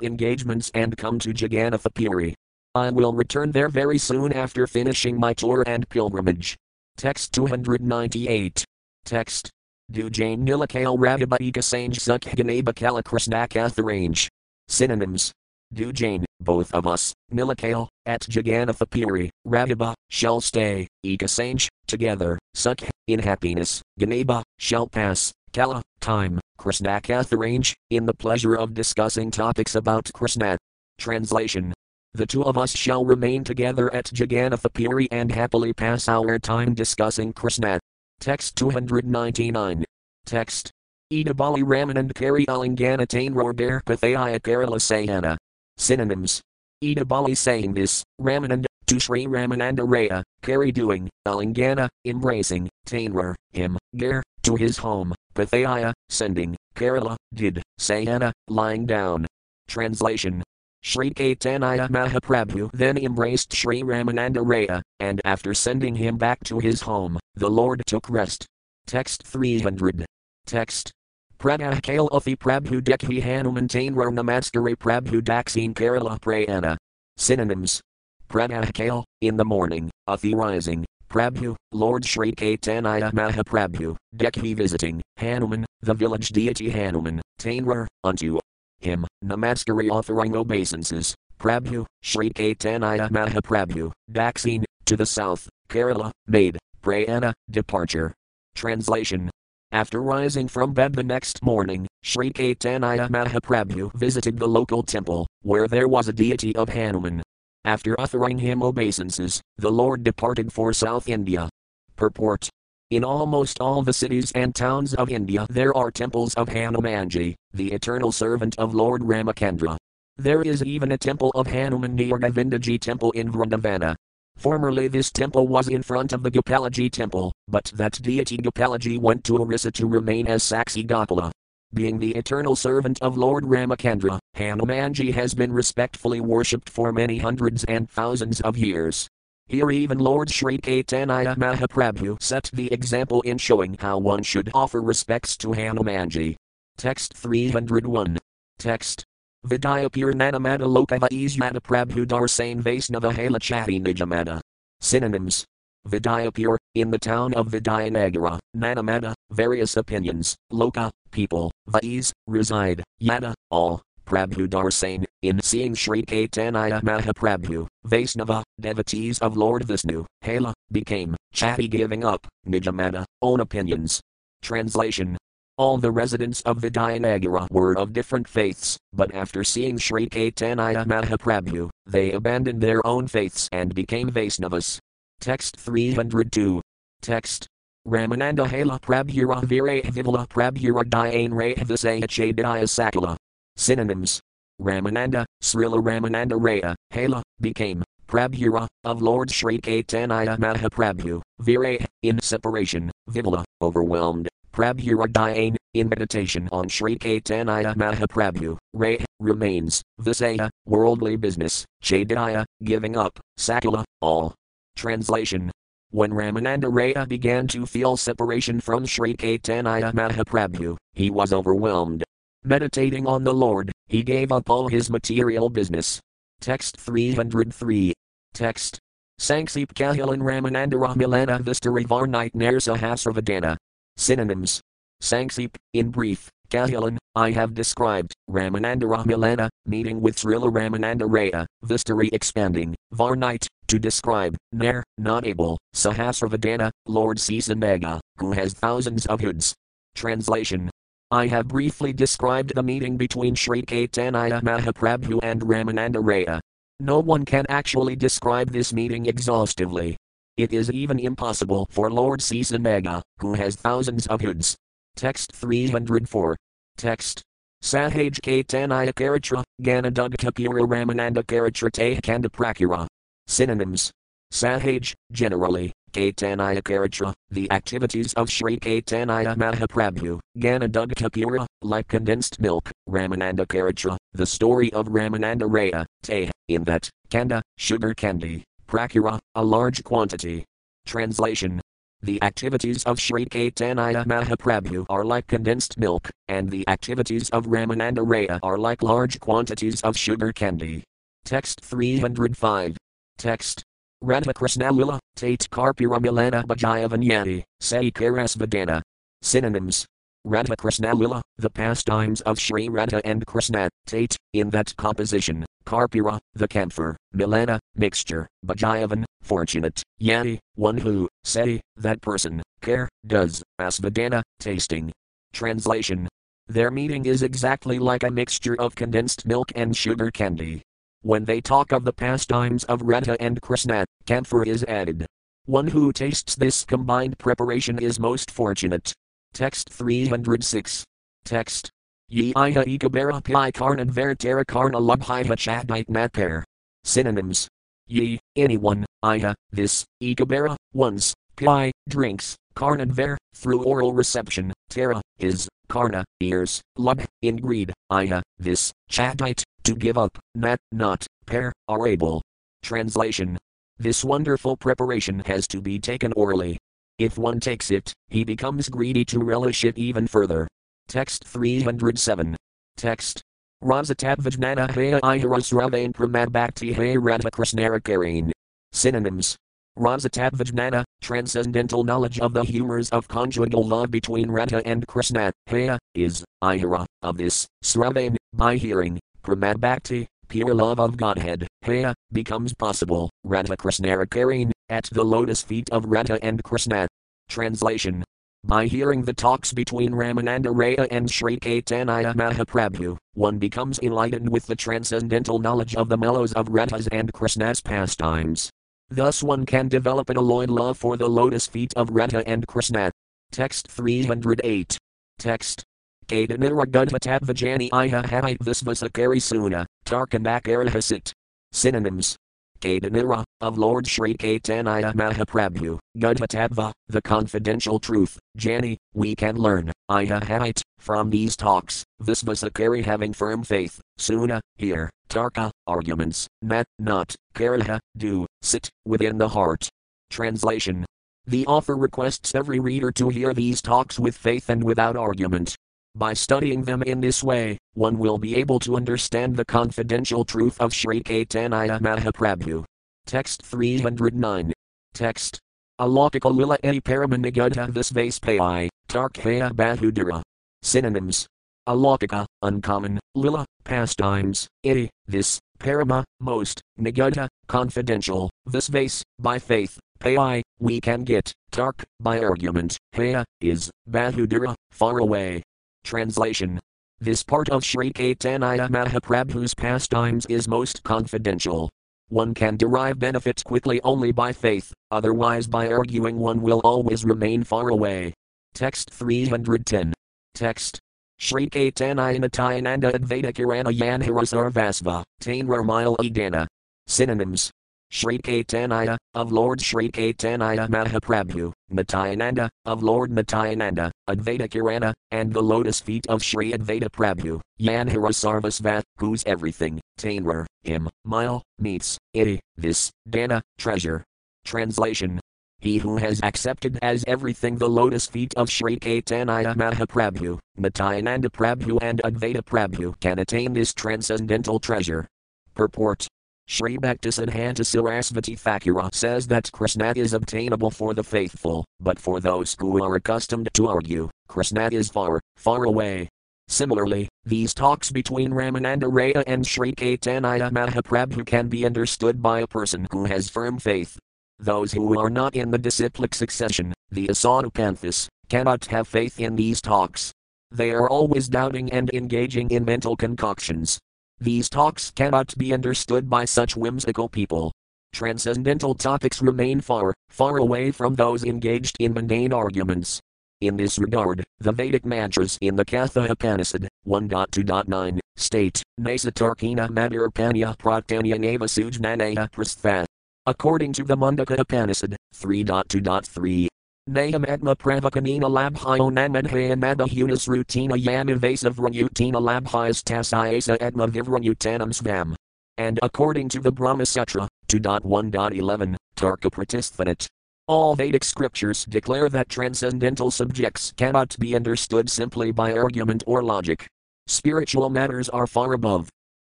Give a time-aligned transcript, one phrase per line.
[0.02, 2.34] engagements and come to Jagannatha
[2.74, 6.56] I will return there very soon after finishing my tour and pilgrimage.
[6.96, 8.64] Text 298.
[9.04, 9.50] Text.
[9.90, 14.28] Dujain Nilakale Radhaba Ekasange Sukh Ganaba Kalakrishnakatha range.
[14.68, 15.32] Synonyms
[15.74, 23.82] Dujain, both of us, Nilakale, at Jagannatha Radhaba, shall stay, Ekasange, together, Sukh, in happiness,
[24.00, 30.56] Ganaba, shall pass, Kala, time, Krishnakatha range, in the pleasure of discussing topics about Krishna.
[30.98, 31.72] Translation
[32.14, 37.32] the two of us shall remain together at Jagannatha and happily pass our time discussing
[37.32, 37.78] Krishna.
[38.18, 39.84] Text 299.
[40.24, 40.70] Text.
[41.12, 45.36] Edabali Ramanand Kari Alingana Tainror Der Pathaya Kerala Sayana.
[45.76, 46.40] Synonyms.
[46.82, 54.22] Edabali saying this, Ramanand, to Sri Ramananda Raya, Kari doing, Alingana, embracing, Tainrar, him, Ger,
[54.42, 59.24] to his home, Pathaya, sending, Kerala, did, Sayana, lying down.
[59.68, 60.42] Translation.
[60.82, 66.80] Sri Caitanya Mahaprabhu then embraced Sri Ramananda Raya, and after sending him back to his
[66.80, 68.46] home, the Lord took rest.
[68.88, 70.04] Text 300.
[70.44, 70.90] Text.
[71.38, 76.76] Pradahkale Uthi Prabhu Dekhi Hanuman Tainro Namaskari Prabhu Dakshin Kerala Prayana.
[77.16, 77.80] Synonyms.
[78.28, 85.94] Pradahkale, in the morning, Uthi rising, Prabhu, Lord Sri Caitanya Mahaprabhu, Dekhi visiting, Hanuman, the
[85.94, 88.38] village deity Hanuman, Tainrar, unto
[88.80, 97.32] him, Namaskari offering obeisances, Prabhu, Sri Caitanya Mahaprabhu, Dakshin, to the south, Kerala, made, Prayana,
[97.50, 98.12] departure.
[98.54, 99.30] Translation
[99.70, 105.68] after rising from bed the next morning, Sri Caitanya Mahaprabhu visited the local temple, where
[105.68, 107.22] there was a deity of Hanuman.
[107.64, 111.48] After offering him obeisances, the Lord departed for South India.
[111.96, 112.48] Purport
[112.90, 117.72] in almost all the cities and towns of India there are temples of Hanumanji, the
[117.72, 119.76] eternal servant of Lord Ramachandra.
[120.16, 123.94] There is even a temple of Hanuman near Govindaji temple in Vrindavana,
[124.38, 129.24] Formerly this temple was in front of the Gopalaji temple, but that deity Gopalaji went
[129.24, 131.32] to Orissa to remain as Saksi Gopala.
[131.74, 137.64] Being the eternal servant of Lord Ramachandra, Hanumanji has been respectfully worshipped for many hundreds
[137.64, 139.08] and thousands of years.
[139.48, 144.82] Here even Lord Sri Caitanya Mahaprabhu set the example in showing how one should offer
[144.82, 146.36] respects to Hanumanji.
[146.76, 148.18] Text 301.
[148.58, 149.04] Text
[149.46, 154.40] Vidyapur Nanamada Lokava Isyada Prabhu Darsane Vaisnava Hala Chati Nijamada.
[154.80, 155.46] Synonyms.
[155.88, 163.82] Vidyapur, in the town of Vidyanagara, Nanamada, various opinions, Loka, people, Vais, reside, Yada, all,
[164.06, 171.68] Prabhu Darsane, in seeing Sri Caitanya Mahaprabhu, Vaisnava, devotees of Lord Vishnu, Hala, became, Chatty
[171.68, 174.00] giving up, Nijamada, own opinions.
[174.42, 175.18] Translation
[175.58, 181.68] all the residents of Vidyanagara were of different faiths, but after seeing Sri Caitanya Mahaprabhu,
[181.84, 184.78] they abandoned their own faiths and became Vaisnavas.
[185.20, 186.60] Text 302.
[187.02, 187.46] Text.
[187.86, 193.16] Ramananda Hala Prabhura Vire Vivala Prabhura Diane Ray Visaya Chadaya Sakala.
[193.56, 194.20] Synonyms.
[194.60, 202.90] Ramananda, Srila Ramananda Raya, Hala, became, Prabhura, of Lord Sri Caitanya Mahaprabhu, Vire, in separation,
[203.08, 212.44] Vivala, overwhelmed, Prabhupada in meditation on Sri Caitanya Mahaprabhu, Ray, remains, Visaya, worldly business, Chadaya,
[212.64, 214.34] giving up, Sakala, all.
[214.78, 215.50] Translation
[215.90, 222.04] When Ramananda Raya began to feel separation from Sri Caitanya Mahaprabhu, he was overwhelmed.
[222.44, 225.98] Meditating on the Lord, he gave up all his material business.
[226.40, 227.92] Text 303.
[228.32, 228.78] Text.
[229.20, 233.56] Sanksip Kahilan Ramanandara Milana Vistari Varnite Narsa Hasravadana.
[233.96, 234.60] Synonyms.
[235.02, 242.08] Sanksip, in brief, Kahilan, I have described, Ramananda Milana, meeting with Srila Ramananda Raya, Vistari
[242.12, 247.20] expanding, Varnite, to describe, Nair, not able, Sahasravadana, Lord
[247.56, 249.54] Mega, who has thousands of hoods.
[249.94, 250.70] Translation
[251.10, 256.40] I have briefly described the meeting between Sri Caitanya Mahaprabhu and Ramananda Raya.
[256.80, 259.96] No one can actually describe this meeting exhaustively.
[260.36, 262.22] It is even impossible for Lord
[262.60, 264.56] Mega, who has thousands of hoods.
[264.98, 266.36] Text 304.
[266.76, 267.22] Text.
[267.62, 272.84] Sahaj Caitanya Karatra, Ganadugta Pura Ramananda Karatra Tehkanda Prakura.
[273.28, 273.92] Synonyms.
[274.32, 283.46] Sahaj, generally, Caitanya the activities of Sri Caitanya Mahaprabhu, Ganadugta Pura, like condensed milk, Ramananda
[283.46, 289.84] Karatra, the story of Ramananda Raya, Te, in that, Kanda, sugar candy, Prakura, a large
[289.84, 290.44] quantity.
[290.86, 291.60] Translation
[292.02, 297.98] the activities of Sri Caitanya Mahaprabhu are like condensed milk, and the activities of Ramananda
[298.06, 300.84] Raya are like large quantities of sugar candy.
[301.24, 302.76] Text 305.
[303.18, 303.62] Text.
[304.00, 308.80] Radha Krishna Lila, Tate Karpura Milana Bhajayavanyati, Say Karasvadana.
[309.22, 309.86] Synonyms
[310.24, 316.18] Radha Krishna Lila, the pastimes of Sri Radha and Krishna, Tate, in that composition, Karpura,
[316.34, 324.22] the camphor, Milana, mixture, Bhajayavan, fortunate, Yati, one who, say, that person, care, does, Asvadana,
[324.40, 324.92] tasting.
[325.32, 326.08] Translation
[326.46, 330.62] Their meaning is exactly like a mixture of condensed milk and sugar candy.
[331.02, 335.06] When they talk of the pastimes of Radha and Krishna, camphor is added.
[335.44, 338.92] One who tastes this combined preparation is most fortunate.
[339.32, 340.84] Text 306.
[341.24, 341.70] Text.
[342.10, 346.42] Ye iha ikabara pi karnan vertera karna lubhiha chadite matper.
[346.82, 347.48] Synonyms.
[347.86, 355.02] Ye, anyone, iha, uh, this, ikabara, once, pi, drinks, karnan ver, through oral reception, terra,
[355.18, 360.58] is, karna, uh, ears, lub, in greed, iha, uh, this, chadite, to give up, nat,
[360.72, 362.22] not, pair, are able.
[362.62, 363.36] Translation.
[363.78, 366.56] This wonderful preparation has to be taken orally.
[366.98, 370.48] If one takes it, he becomes greedy to relish it even further.
[370.88, 372.34] Text 307.
[372.78, 373.20] Text.
[373.62, 378.30] Rasatabhajnana haya iharasravain pramad bhakti hey radhakrishnarakareen.
[378.72, 379.36] Synonyms.
[379.78, 386.24] Rasatabhajnana, transcendental knowledge of the humors of conjugal love between Radha and Krishna, haya, is,
[386.42, 393.10] ihara, of this, sravain, by hearing, pramad bhakti, pure love of Godhead, haya, becomes possible,
[393.24, 396.88] Radha Krishnarakareen, at the lotus feet of Radha and Krishna.
[397.28, 398.04] Translation
[398.44, 404.46] by hearing the talks between Ramananda Raya and Sri Caitanya Mahaprabhu, one becomes enlightened with
[404.46, 408.50] the transcendental knowledge of the mellows of Radha's and Krishna's pastimes.
[408.90, 412.90] Thus one can develop an alloyed love for the lotus feet of Radha and Krishna.
[413.32, 414.78] Text 308.
[415.18, 415.64] Text.
[416.06, 421.12] Kadanira Gudvatavajani Iha Havite Visvasakari Suna, Tarkanak Arahasit.
[421.52, 422.16] Synonyms
[422.60, 430.60] Kadanira, of Lord Sri Caitanya Mahaprabhu, Gudhatadva, the confidential truth, Jani, we can learn, Ihahait,
[430.78, 438.26] from these talks, Visvasakari having firm faith, Suna, here, Tarka, arguments, Nat, not, Karaha, do,
[438.42, 439.68] sit, within the heart.
[440.10, 440.84] Translation.
[441.26, 445.56] The author requests every reader to hear these talks with faith and without argument,
[445.98, 450.60] by studying them in this way, one will be able to understand the confidential truth
[450.60, 452.64] of Sri Caitanya Mahaprabhu.
[453.06, 454.52] Text 309.
[454.94, 455.40] Text.
[455.80, 460.22] Alokika lila eti paramanigudha visvaspayi, tarkhaya bahudara.
[460.62, 461.26] Synonyms.
[461.68, 470.80] Alokika, uncommon, lila, pastimes, iti, this, parama, most, nigudha, confidential, visvas, by faith, payi, we
[470.80, 475.42] can get, tark, by argument, haya, is, bahudara, far away.
[475.84, 476.60] Translation
[477.00, 481.70] This part of Sri Caitanya Mahaprabhu's pastimes is most confidential.
[482.08, 487.44] One can derive benefits quickly only by faith, otherwise, by arguing, one will always remain
[487.44, 488.14] far away.
[488.54, 489.92] Text 310.
[490.34, 490.78] Text.
[491.18, 496.46] Sri Caitanya Nityananda Advaita Kirana Yanharasarvasva, Tainrar Mile Edana.
[496.86, 497.50] Synonyms
[497.90, 505.42] Sri Caitanya, of Lord Sri Caitanya Mahaprabhu, Nityananda, of Lord Nityananda, Advaita Kirana, and the
[505.42, 512.40] lotus feet of Sri Advaita Prabhu, Yanhara Sarvasvat, whose everything, Tainrar, him, mile, meets, iti,
[512.56, 514.04] this, dana, treasure.
[514.44, 515.20] Translation
[515.60, 521.78] he who has accepted as everything the lotus feet of Sri Caitanya Mahaprabhu, Nityananda Prabhu
[521.82, 525.08] and Advaita Prabhu can attain this transcendental treasure.
[525.56, 526.06] Purport
[526.50, 532.56] Sri Bhaktisiddhanta Sarasvati Thakura says that Krishna is obtainable for the faithful, but for those
[532.58, 536.08] who are accustomed to argue, Krishna is far, far away.
[536.48, 542.88] Similarly, these talks between Ramananda and Sri Caitanya Mahaprabhu can be understood by a person
[542.90, 543.98] who has firm faith.
[544.38, 549.60] Those who are not in the disciplic succession, the Asadupanthas, cannot have faith in these
[549.60, 550.12] talks.
[550.50, 553.78] They are always doubting and engaging in mental concoctions.
[554.20, 557.52] These talks cannot be understood by such whimsical people.
[557.92, 563.00] Transcendental topics remain far, far away from those engaged in mundane arguments.
[563.40, 571.16] In this regard, the Vedic mantras in the Katha Upanishad 1.2.9 state, Nasatarkina Madirpanya Pratanya
[571.16, 572.84] Nava Sujnanaya Prastha.
[573.26, 576.48] According to the Mundaka Upanishad 3.2.3,
[576.88, 585.14] Nayamatma Pravakanina Labhyo Namadhayan Madahunas Rutina Yam Evasive Rayutina Labhyas Tasayasa Atma Vivranutanam Svam.
[585.58, 590.06] And according to the Brahma Sutra 2.1.11, Tarka Pratisthanat,
[590.46, 596.66] all Vedic scriptures declare that transcendental subjects cannot be understood simply by argument or logic.
[597.06, 598.88] Spiritual matters are far above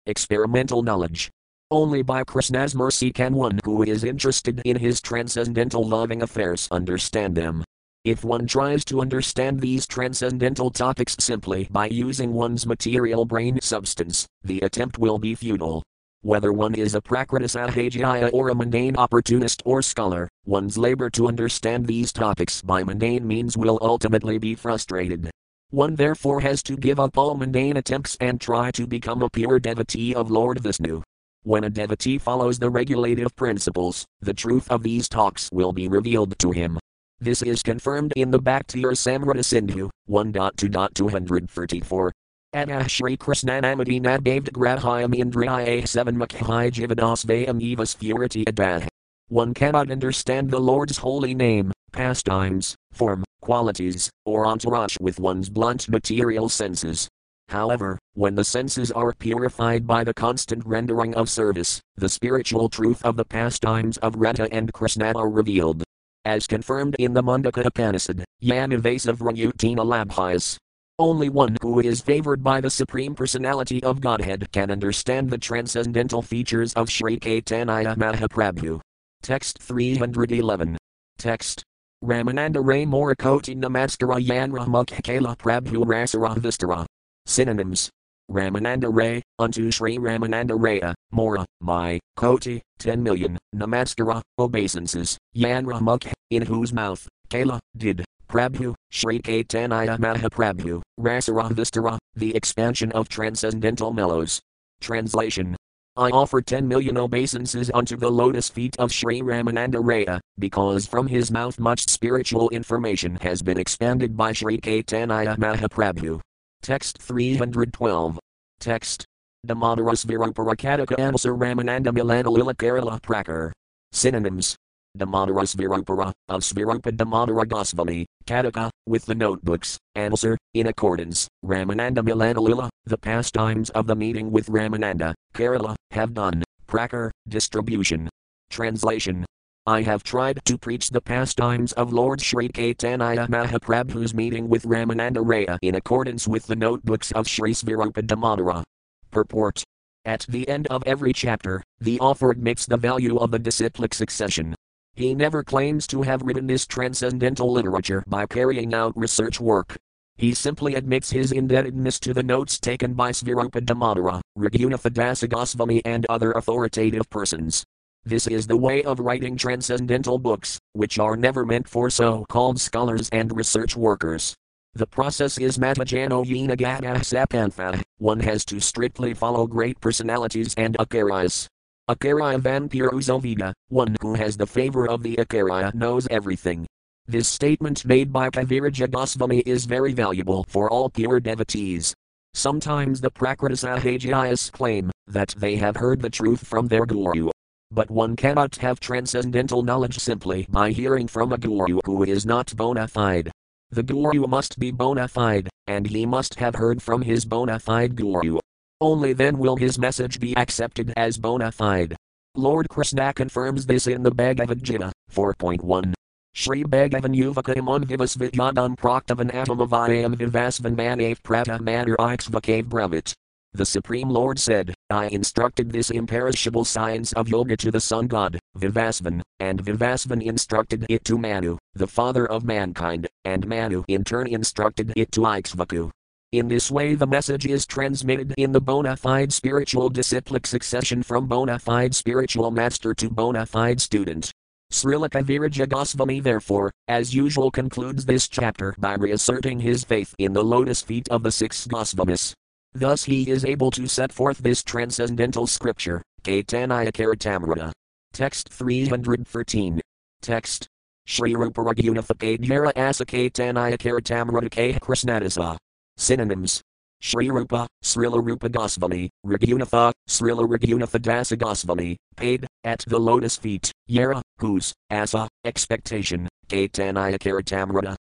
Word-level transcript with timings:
experimental 0.04 0.82
knowledge. 0.82 1.30
Only 1.74 2.02
by 2.02 2.22
Krishna's 2.22 2.72
mercy 2.72 3.10
can 3.10 3.34
one 3.34 3.58
who 3.64 3.82
is 3.82 4.04
interested 4.04 4.62
in 4.64 4.76
his 4.76 5.00
transcendental 5.00 5.82
loving 5.82 6.22
affairs 6.22 6.68
understand 6.70 7.34
them. 7.34 7.64
If 8.04 8.22
one 8.22 8.46
tries 8.46 8.84
to 8.84 9.00
understand 9.00 9.58
these 9.58 9.84
transcendental 9.84 10.70
topics 10.70 11.16
simply 11.18 11.66
by 11.72 11.86
using 11.86 12.32
one's 12.32 12.64
material 12.64 13.24
brain 13.24 13.58
substance, 13.60 14.24
the 14.44 14.60
attempt 14.60 15.00
will 15.00 15.18
be 15.18 15.34
futile. 15.34 15.82
Whether 16.22 16.52
one 16.52 16.76
is 16.76 16.94
a 16.94 17.02
Prakriti 17.02 18.04
or 18.32 18.50
a 18.50 18.54
mundane 18.54 18.96
opportunist 18.96 19.60
or 19.64 19.82
scholar, 19.82 20.28
one's 20.46 20.78
labor 20.78 21.10
to 21.10 21.26
understand 21.26 21.88
these 21.88 22.12
topics 22.12 22.62
by 22.62 22.84
mundane 22.84 23.26
means 23.26 23.56
will 23.56 23.80
ultimately 23.82 24.38
be 24.38 24.54
frustrated. 24.54 25.28
One 25.70 25.96
therefore 25.96 26.38
has 26.38 26.62
to 26.62 26.76
give 26.76 27.00
up 27.00 27.18
all 27.18 27.34
mundane 27.34 27.76
attempts 27.76 28.16
and 28.20 28.40
try 28.40 28.70
to 28.70 28.86
become 28.86 29.22
a 29.22 29.28
pure 29.28 29.58
devotee 29.58 30.14
of 30.14 30.30
Lord 30.30 30.60
Vishnu. 30.60 31.02
When 31.46 31.64
a 31.64 31.68
devotee 31.68 32.16
follows 32.16 32.58
the 32.58 32.70
regulative 32.70 33.36
principles, 33.36 34.06
the 34.22 34.32
truth 34.32 34.66
of 34.70 34.82
these 34.82 35.10
talks 35.10 35.50
will 35.52 35.74
be 35.74 35.88
revealed 35.88 36.38
to 36.38 36.52
him. 36.52 36.78
This 37.20 37.42
is 37.42 37.62
confirmed 37.62 38.14
in 38.16 38.30
the 38.30 38.38
Bhakti 38.38 38.82
Rasamrita 38.82 39.44
Sindhu 39.44 39.90
1.2.234. 40.08 42.10
Adah 42.54 42.88
Shri 42.88 43.18
Krishnanamadi 43.18 44.00
Nadavd 44.00 44.52
Grahayam 44.52 45.14
Indriya 45.14 45.86
7 45.86 46.16
Makhai 46.16 46.72
Jivadasvayam 46.72 47.60
Evas 47.60 47.98
Purity 47.98 48.46
Adah. 48.46 48.88
One 49.28 49.52
cannot 49.52 49.90
understand 49.90 50.50
the 50.50 50.60
Lord's 50.60 50.96
holy 50.96 51.34
name, 51.34 51.72
pastimes, 51.92 52.74
form, 52.90 53.22
qualities, 53.42 54.08
or 54.24 54.46
entourage 54.46 54.96
with 54.98 55.20
one's 55.20 55.50
blunt 55.50 55.90
material 55.90 56.48
senses. 56.48 57.06
However, 57.48 57.98
when 58.14 58.34
the 58.34 58.44
senses 58.44 58.90
are 58.92 59.12
purified 59.12 59.86
by 59.86 60.04
the 60.04 60.14
constant 60.14 60.64
rendering 60.66 61.14
of 61.14 61.28
service, 61.28 61.80
the 61.96 62.08
spiritual 62.08 62.68
truth 62.68 63.04
of 63.04 63.16
the 63.16 63.24
pastimes 63.24 63.96
of 63.98 64.16
Radha 64.16 64.52
and 64.52 64.72
Krishna 64.72 65.12
are 65.14 65.28
revealed. 65.28 65.84
As 66.24 66.46
confirmed 66.46 66.96
in 66.98 67.12
the 67.12 67.22
Mundaka 67.22 67.64
Upanishad, 67.64 68.24
Yan 68.40 68.72
evasive 68.72 69.18
Rayutina 69.18 69.84
Labhyas, 69.84 70.58
only 70.98 71.28
one 71.28 71.56
who 71.60 71.80
is 71.80 72.00
favored 72.00 72.44
by 72.44 72.60
the 72.60 72.70
Supreme 72.70 73.16
Personality 73.16 73.82
of 73.82 74.00
Godhead 74.00 74.50
can 74.52 74.70
understand 74.70 75.28
the 75.28 75.38
transcendental 75.38 76.22
features 76.22 76.72
of 76.74 76.88
Sri 76.88 77.18
Caitanya 77.18 77.96
Mahaprabhu. 77.96 78.80
Text 79.20 79.58
311. 79.58 80.78
Text. 81.18 81.64
Ramananda 82.04 82.64
Ray 82.64 82.86
Morakoti 82.86 83.56
Namaskara 83.56 84.24
Yanra 84.24 84.66
Mukhakala 84.68 85.36
Prabhu 85.36 85.84
Rasara 85.84 86.36
Vistara. 86.36 86.86
Synonyms. 87.26 87.90
Ramananda 88.30 88.94
Ray, 88.94 89.22
unto 89.38 89.70
Sri 89.70 89.98
Ramananda 89.98 90.52
Raya, 90.52 90.94
Mora, 91.10 91.44
my, 91.60 92.00
Koti, 92.16 92.62
10 92.78 93.02
million, 93.02 93.38
Namaskara, 93.54 94.22
obeisances, 94.38 95.18
Yanra 95.36 95.80
Mukh, 95.80 96.10
in 96.30 96.42
whose 96.42 96.72
mouth, 96.72 97.06
Kala, 97.28 97.60
did, 97.76 98.04
Prabhu, 98.28 98.74
Sri 98.90 99.20
Caitanya 99.20 99.98
Mahaprabhu, 99.98 100.80
Rasara 100.98 101.50
Vistara, 101.50 101.98
the 102.14 102.34
expansion 102.34 102.90
of 102.92 103.08
transcendental 103.08 103.92
mellows. 103.92 104.40
Translation 104.80 105.54
I 105.96 106.10
offer 106.10 106.42
10 106.42 106.66
million 106.66 106.96
obeisances 106.96 107.70
unto 107.72 107.96
the 107.96 108.10
lotus 108.10 108.48
feet 108.48 108.74
of 108.80 108.90
Sri 108.90 109.20
Ramananda 109.20 109.76
Raya, 109.76 110.18
because 110.38 110.86
from 110.86 111.06
his 111.06 111.30
mouth 111.30 111.60
much 111.60 111.88
spiritual 111.88 112.48
information 112.50 113.16
has 113.20 113.42
been 113.42 113.58
expanded 113.58 114.16
by 114.16 114.32
Sri 114.32 114.58
Caitanya 114.58 115.36
Mahaprabhu. 115.36 116.20
Text 116.64 116.96
312. 116.96 118.18
Text. 118.58 119.04
Damadaras 119.46 120.06
Viruparakataka 120.06 120.98
Answer 120.98 121.34
Ramananda 121.34 121.88
Milana 121.88 122.32
Lila 122.32 122.54
Kerala 122.54 122.98
Prakar. 123.02 123.52
Synonyms 123.92 124.56
Damodara 124.96 125.44
Svarupara, 125.44 126.10
of 126.30 126.40
Svarupa 126.40 126.90
Damodara 126.96 127.46
Goswami, 127.46 128.06
Kataka, 128.26 128.70
with 128.86 129.04
the 129.04 129.14
notebooks, 129.14 129.76
answer, 129.94 130.38
in 130.54 130.68
accordance, 130.68 131.28
Ramananda 131.44 131.98
Milanalila, 131.98 132.70
the 132.86 132.96
pastimes 132.96 133.68
of 133.70 133.86
the 133.86 133.96
meeting 133.96 134.30
with 134.30 134.46
Ramananda, 134.46 135.12
Kerala, 135.34 135.74
have 135.90 136.14
done, 136.14 136.42
Prakar, 136.66 137.10
distribution. 137.28 138.08
Translation 138.48 139.26
I 139.66 139.82
have 139.82 140.02
tried 140.02 140.44
to 140.44 140.58
preach 140.58 140.90
the 140.90 141.00
pastimes 141.00 141.72
of 141.72 141.92
Lord 141.92 142.20
Sri 142.20 142.48
Caitanya 142.48 143.28
Mahaprabhu's 143.28 144.14
meeting 144.14 144.48
with 144.48 144.64
Ramananda 144.64 145.24
Raya 145.24 145.58
in 145.62 145.74
accordance 145.74 146.28
with 146.28 146.46
the 146.46 146.56
notebooks 146.56 147.12
of 147.12 147.26
Sri 147.26 147.52
Svarupa 147.52 148.02
Damodara. 148.02 148.62
Purport 149.10 149.64
At 150.04 150.26
the 150.28 150.48
end 150.48 150.66
of 150.68 150.82
every 150.86 151.12
chapter, 151.12 151.62
the 151.80 151.98
author 152.00 152.30
admits 152.30 152.66
the 152.66 152.76
value 152.76 153.16
of 153.16 153.30
the 153.30 153.38
disciplic 153.38 153.94
succession, 153.94 154.54
he 154.96 155.12
never 155.12 155.42
claims 155.42 155.88
to 155.88 156.02
have 156.02 156.22
written 156.22 156.46
this 156.46 156.66
transcendental 156.66 157.50
literature 157.50 158.04
by 158.06 158.26
carrying 158.26 158.72
out 158.72 158.96
research 158.96 159.40
work. 159.40 159.76
He 160.16 160.34
simply 160.34 160.76
admits 160.76 161.10
his 161.10 161.32
indebtedness 161.32 161.98
to 162.00 162.14
the 162.14 162.22
notes 162.22 162.60
taken 162.60 162.94
by 162.94 163.10
Svarupa 163.10 163.60
Damodara, 163.60 164.20
Raghunatha 164.38 165.28
Goswami, 165.28 165.84
and 165.84 166.06
other 166.08 166.30
authoritative 166.32 167.10
persons. 167.10 167.64
This 168.06 168.26
is 168.26 168.46
the 168.46 168.56
way 168.56 168.82
of 168.82 169.00
writing 169.00 169.34
transcendental 169.34 170.18
books, 170.18 170.58
which 170.74 170.98
are 170.98 171.16
never 171.16 171.46
meant 171.46 171.66
for 171.66 171.88
so 171.88 172.26
called 172.28 172.60
scholars 172.60 173.08
and 173.12 173.34
research 173.34 173.76
workers. 173.76 174.34
The 174.74 174.86
process 174.86 175.38
is 175.38 175.56
Matajano 175.56 176.22
Yinagata 176.22 176.98
Sapantha, 176.98 177.80
one 177.96 178.20
has 178.20 178.44
to 178.46 178.60
strictly 178.60 179.14
follow 179.14 179.46
great 179.46 179.80
personalities 179.80 180.54
and 180.58 180.76
acharyas. 180.76 181.46
Acharya 181.88 182.38
Vampiruzovida, 182.40 183.54
one 183.68 183.96
who 184.02 184.12
has 184.12 184.36
the 184.36 184.46
favor 184.46 184.86
of 184.86 185.02
the 185.02 185.16
Acharya 185.16 185.72
knows 185.74 186.06
everything. 186.10 186.66
This 187.06 187.26
statement 187.26 187.86
made 187.86 188.12
by 188.12 188.28
Kaviraja 188.28 188.90
Goswami 188.90 189.38
is 189.46 189.64
very 189.64 189.94
valuable 189.94 190.44
for 190.48 190.68
all 190.68 190.90
pure 190.90 191.20
devotees. 191.20 191.94
Sometimes 192.34 193.00
the 193.00 193.10
Prakritisahajayas 193.10 194.52
claim 194.52 194.90
that 195.06 195.34
they 195.38 195.56
have 195.56 195.76
heard 195.76 196.02
the 196.02 196.10
truth 196.10 196.46
from 196.46 196.66
their 196.66 196.84
guru. 196.84 197.30
But 197.74 197.90
one 197.90 198.14
cannot 198.14 198.54
have 198.56 198.78
transcendental 198.78 199.64
knowledge 199.64 199.98
simply 199.98 200.46
by 200.48 200.70
hearing 200.70 201.08
from 201.08 201.32
a 201.32 201.38
guru 201.38 201.80
who 201.84 202.04
is 202.04 202.24
not 202.24 202.54
bona 202.56 202.86
fide. 202.86 203.32
The 203.70 203.82
guru 203.82 204.28
must 204.28 204.60
be 204.60 204.70
bona 204.70 205.08
fide, 205.08 205.48
and 205.66 205.84
he 205.84 206.06
must 206.06 206.36
have 206.36 206.54
heard 206.54 206.80
from 206.80 207.02
his 207.02 207.24
bona 207.24 207.58
fide 207.58 207.96
guru. 207.96 208.38
Only 208.80 209.12
then 209.12 209.38
will 209.38 209.56
his 209.56 209.76
message 209.76 210.20
be 210.20 210.36
accepted 210.36 210.92
as 210.96 211.18
bona 211.18 211.50
fide. 211.50 211.96
Lord 212.36 212.68
Krishna 212.68 213.12
confirms 213.12 213.66
this 213.66 213.88
in 213.88 214.04
the 214.04 214.12
Bhagavad 214.12 214.62
Gita 214.62 214.92
4.1. 215.12 215.94
Shri 216.32 216.62
Bhagavan 216.62 217.16
Yuvaka 217.16 217.56
Iman 217.56 217.86
Vivas 217.86 218.16
Vidyadam 218.16 218.76
Praktavan 218.76 219.32
Atamavayam 219.32 220.14
Vivasvan 220.14 220.76
Manav 220.76 221.20
Prata 221.24 221.60
Manar 221.60 221.96
Ikshvakav 221.96 222.64
Bravit. 222.68 223.14
The 223.56 223.64
Supreme 223.64 224.10
Lord 224.10 224.40
said, 224.40 224.74
I 224.90 225.06
instructed 225.06 225.70
this 225.70 225.90
imperishable 225.90 226.64
science 226.64 227.12
of 227.12 227.28
yoga 227.28 227.56
to 227.58 227.70
the 227.70 227.78
sun 227.80 228.08
god, 228.08 228.40
Vivasvan, 228.58 229.22
and 229.38 229.64
Vivasvan 229.64 230.20
instructed 230.20 230.84
it 230.88 231.04
to 231.04 231.16
Manu, 231.16 231.56
the 231.72 231.86
father 231.86 232.26
of 232.26 232.42
mankind, 232.42 233.06
and 233.24 233.46
Manu 233.46 233.84
in 233.86 234.02
turn 234.02 234.26
instructed 234.26 234.92
it 234.96 235.12
to 235.12 235.20
Ikshvaku. 235.20 235.92
In 236.32 236.48
this 236.48 236.68
way, 236.68 236.96
the 236.96 237.06
message 237.06 237.46
is 237.46 237.64
transmitted 237.64 238.34
in 238.36 238.50
the 238.50 238.60
bona 238.60 238.96
fide 238.96 239.32
spiritual 239.32 239.88
disciplic 239.88 240.48
succession 240.48 241.04
from 241.04 241.28
bona 241.28 241.60
fide 241.60 241.94
spiritual 241.94 242.50
master 242.50 242.92
to 242.94 243.08
bona 243.08 243.46
fide 243.46 243.80
student. 243.80 244.32
Srila 244.72 245.08
Kaviraja 245.08 245.68
Goswami 245.68 246.18
therefore, 246.18 246.72
as 246.88 247.14
usual 247.14 247.52
concludes 247.52 248.04
this 248.04 248.26
chapter 248.26 248.74
by 248.78 248.94
reasserting 248.94 249.60
his 249.60 249.84
faith 249.84 250.12
in 250.18 250.32
the 250.32 250.42
lotus 250.42 250.82
feet 250.82 251.06
of 251.08 251.22
the 251.22 251.30
six 251.30 251.68
Goswamis. 251.68 252.34
Thus 252.74 253.04
he 253.04 253.30
is 253.30 253.44
able 253.44 253.70
to 253.70 253.86
set 253.86 254.12
forth 254.12 254.38
this 254.38 254.64
transcendental 254.64 255.46
scripture, 255.46 256.02
Caitanya. 256.22 257.72
Text 258.12 258.48
313. 258.48 259.80
Text. 260.20 260.66
Shri 261.06 261.36
Rupa 261.36 261.60
Raghunatha 261.60 262.72
Asa 262.76 263.04
Caitanya 263.04 263.78
Charitamrita 263.78 264.50
K 264.50 264.72
Krishnadasa. 264.74 265.56
Synonyms. 265.96 266.62
Sri 267.00 267.30
Rupa, 267.30 267.66
Srila 267.84 268.24
Rupa 268.24 268.48
Goswami, 268.48 269.10
Raghunatha, 269.26 269.92
Srila 270.08 270.48
Raghunatha 270.48 270.98
Dasa 270.98 271.38
Goswami, 271.38 271.98
paid, 272.16 272.46
at 272.64 272.82
the 272.88 272.98
lotus 272.98 273.36
feet, 273.36 273.70
Yara, 273.86 274.22
whose, 274.38 274.72
asa, 274.90 275.28
expectation, 275.44 276.26
Caitanya 276.48 277.18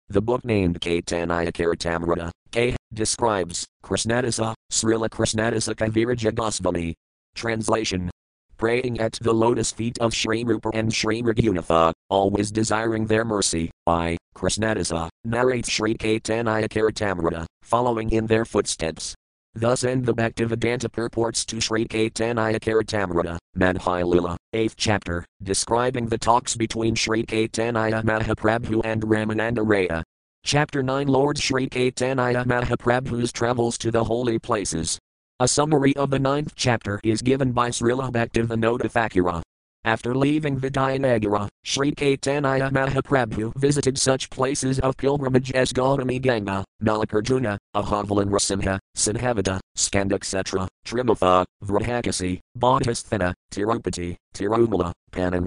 the 0.09 0.21
book 0.21 0.45
named 0.45 0.79
Caitanya 0.79 1.51
Charitamrita, 1.51 2.29
K, 2.51 2.75
describes, 2.93 3.65
Krishnadasa, 3.83 4.53
Srila 4.71 5.09
Krishnadasa 5.09 5.75
Kaviraja 5.75 6.33
Goswami. 6.33 6.95
Translation 7.35 8.11
praying 8.61 8.99
at 8.99 9.13
the 9.21 9.33
lotus 9.33 9.71
feet 9.71 9.97
of 9.97 10.13
Sri 10.13 10.43
Rupa 10.43 10.69
and 10.75 10.93
Sri 10.93 11.23
Raghunatha, 11.23 11.91
always 12.11 12.51
desiring 12.51 13.07
their 13.07 13.25
mercy. 13.25 13.71
I, 13.87 14.17
Krishnadasa, 14.35 15.09
narrates 15.25 15.71
Sri 15.71 15.95
Caitanya 15.95 16.69
Charitamrita, 16.69 17.47
following 17.63 18.11
in 18.11 18.27
their 18.27 18.45
footsteps. 18.45 19.15
Thus 19.55 19.83
end 19.83 20.05
the 20.05 20.13
Bhaktivedanta 20.13 20.91
purports 20.91 21.43
to 21.45 21.59
Sri 21.59 21.87
Caitanya 21.87 22.59
Charitamrita, 22.59 23.39
Madhya 23.57 24.05
Lila, 24.05 24.37
8th 24.53 24.75
chapter, 24.77 25.25
describing 25.41 26.05
the 26.05 26.19
talks 26.19 26.55
between 26.55 26.93
Sri 26.93 27.25
Caitanya 27.25 28.03
Mahaprabhu 28.03 28.81
and 28.85 29.01
Ramananda 29.01 29.65
Raya. 29.65 30.03
Chapter 30.43 30.81
9 30.83 31.07
Lord 31.07 31.37
Sri 31.37 31.69
Caitanya 31.69 32.43
Mahaprabhu's 32.45 33.31
travels 33.31 33.77
to 33.77 33.91
the 33.91 34.03
holy 34.03 34.39
places. 34.39 34.99
A 35.39 35.47
summary 35.47 35.95
of 35.95 36.09
the 36.09 36.19
ninth 36.19 36.53
chapter 36.55 36.99
is 37.03 37.21
given 37.21 37.51
by 37.51 37.69
Srila 37.69 38.11
Bhaktivinoda 38.11 38.91
Thakura. 38.91 39.41
After 39.83 40.13
leaving 40.13 40.59
Vijayanagara, 40.59 41.47
Sri 41.63 41.91
Caitanya 41.93 42.71
Mahaprabhu 42.71 43.55
visited 43.55 43.97
such 43.97 44.29
places 44.29 44.79
of 44.79 44.97
pilgrimage 44.97 45.51
as 45.53 45.71
Gautami 45.71 46.21
Ganga, 46.21 46.63
Mallikarjuna, 46.83 47.57
Ahavalan 47.75 48.29
Rasimha, 48.29 48.77
Sinhavada, 48.95 49.59
Skand 49.75 50.11
etc., 50.13 50.67
Trimatha, 50.85 51.45
Vrahakasi, 51.63 52.39
Bodhisthana, 52.57 53.33
Tirupati, 53.51 54.15
Tirumala, 54.35 54.91
Panan 55.11 55.45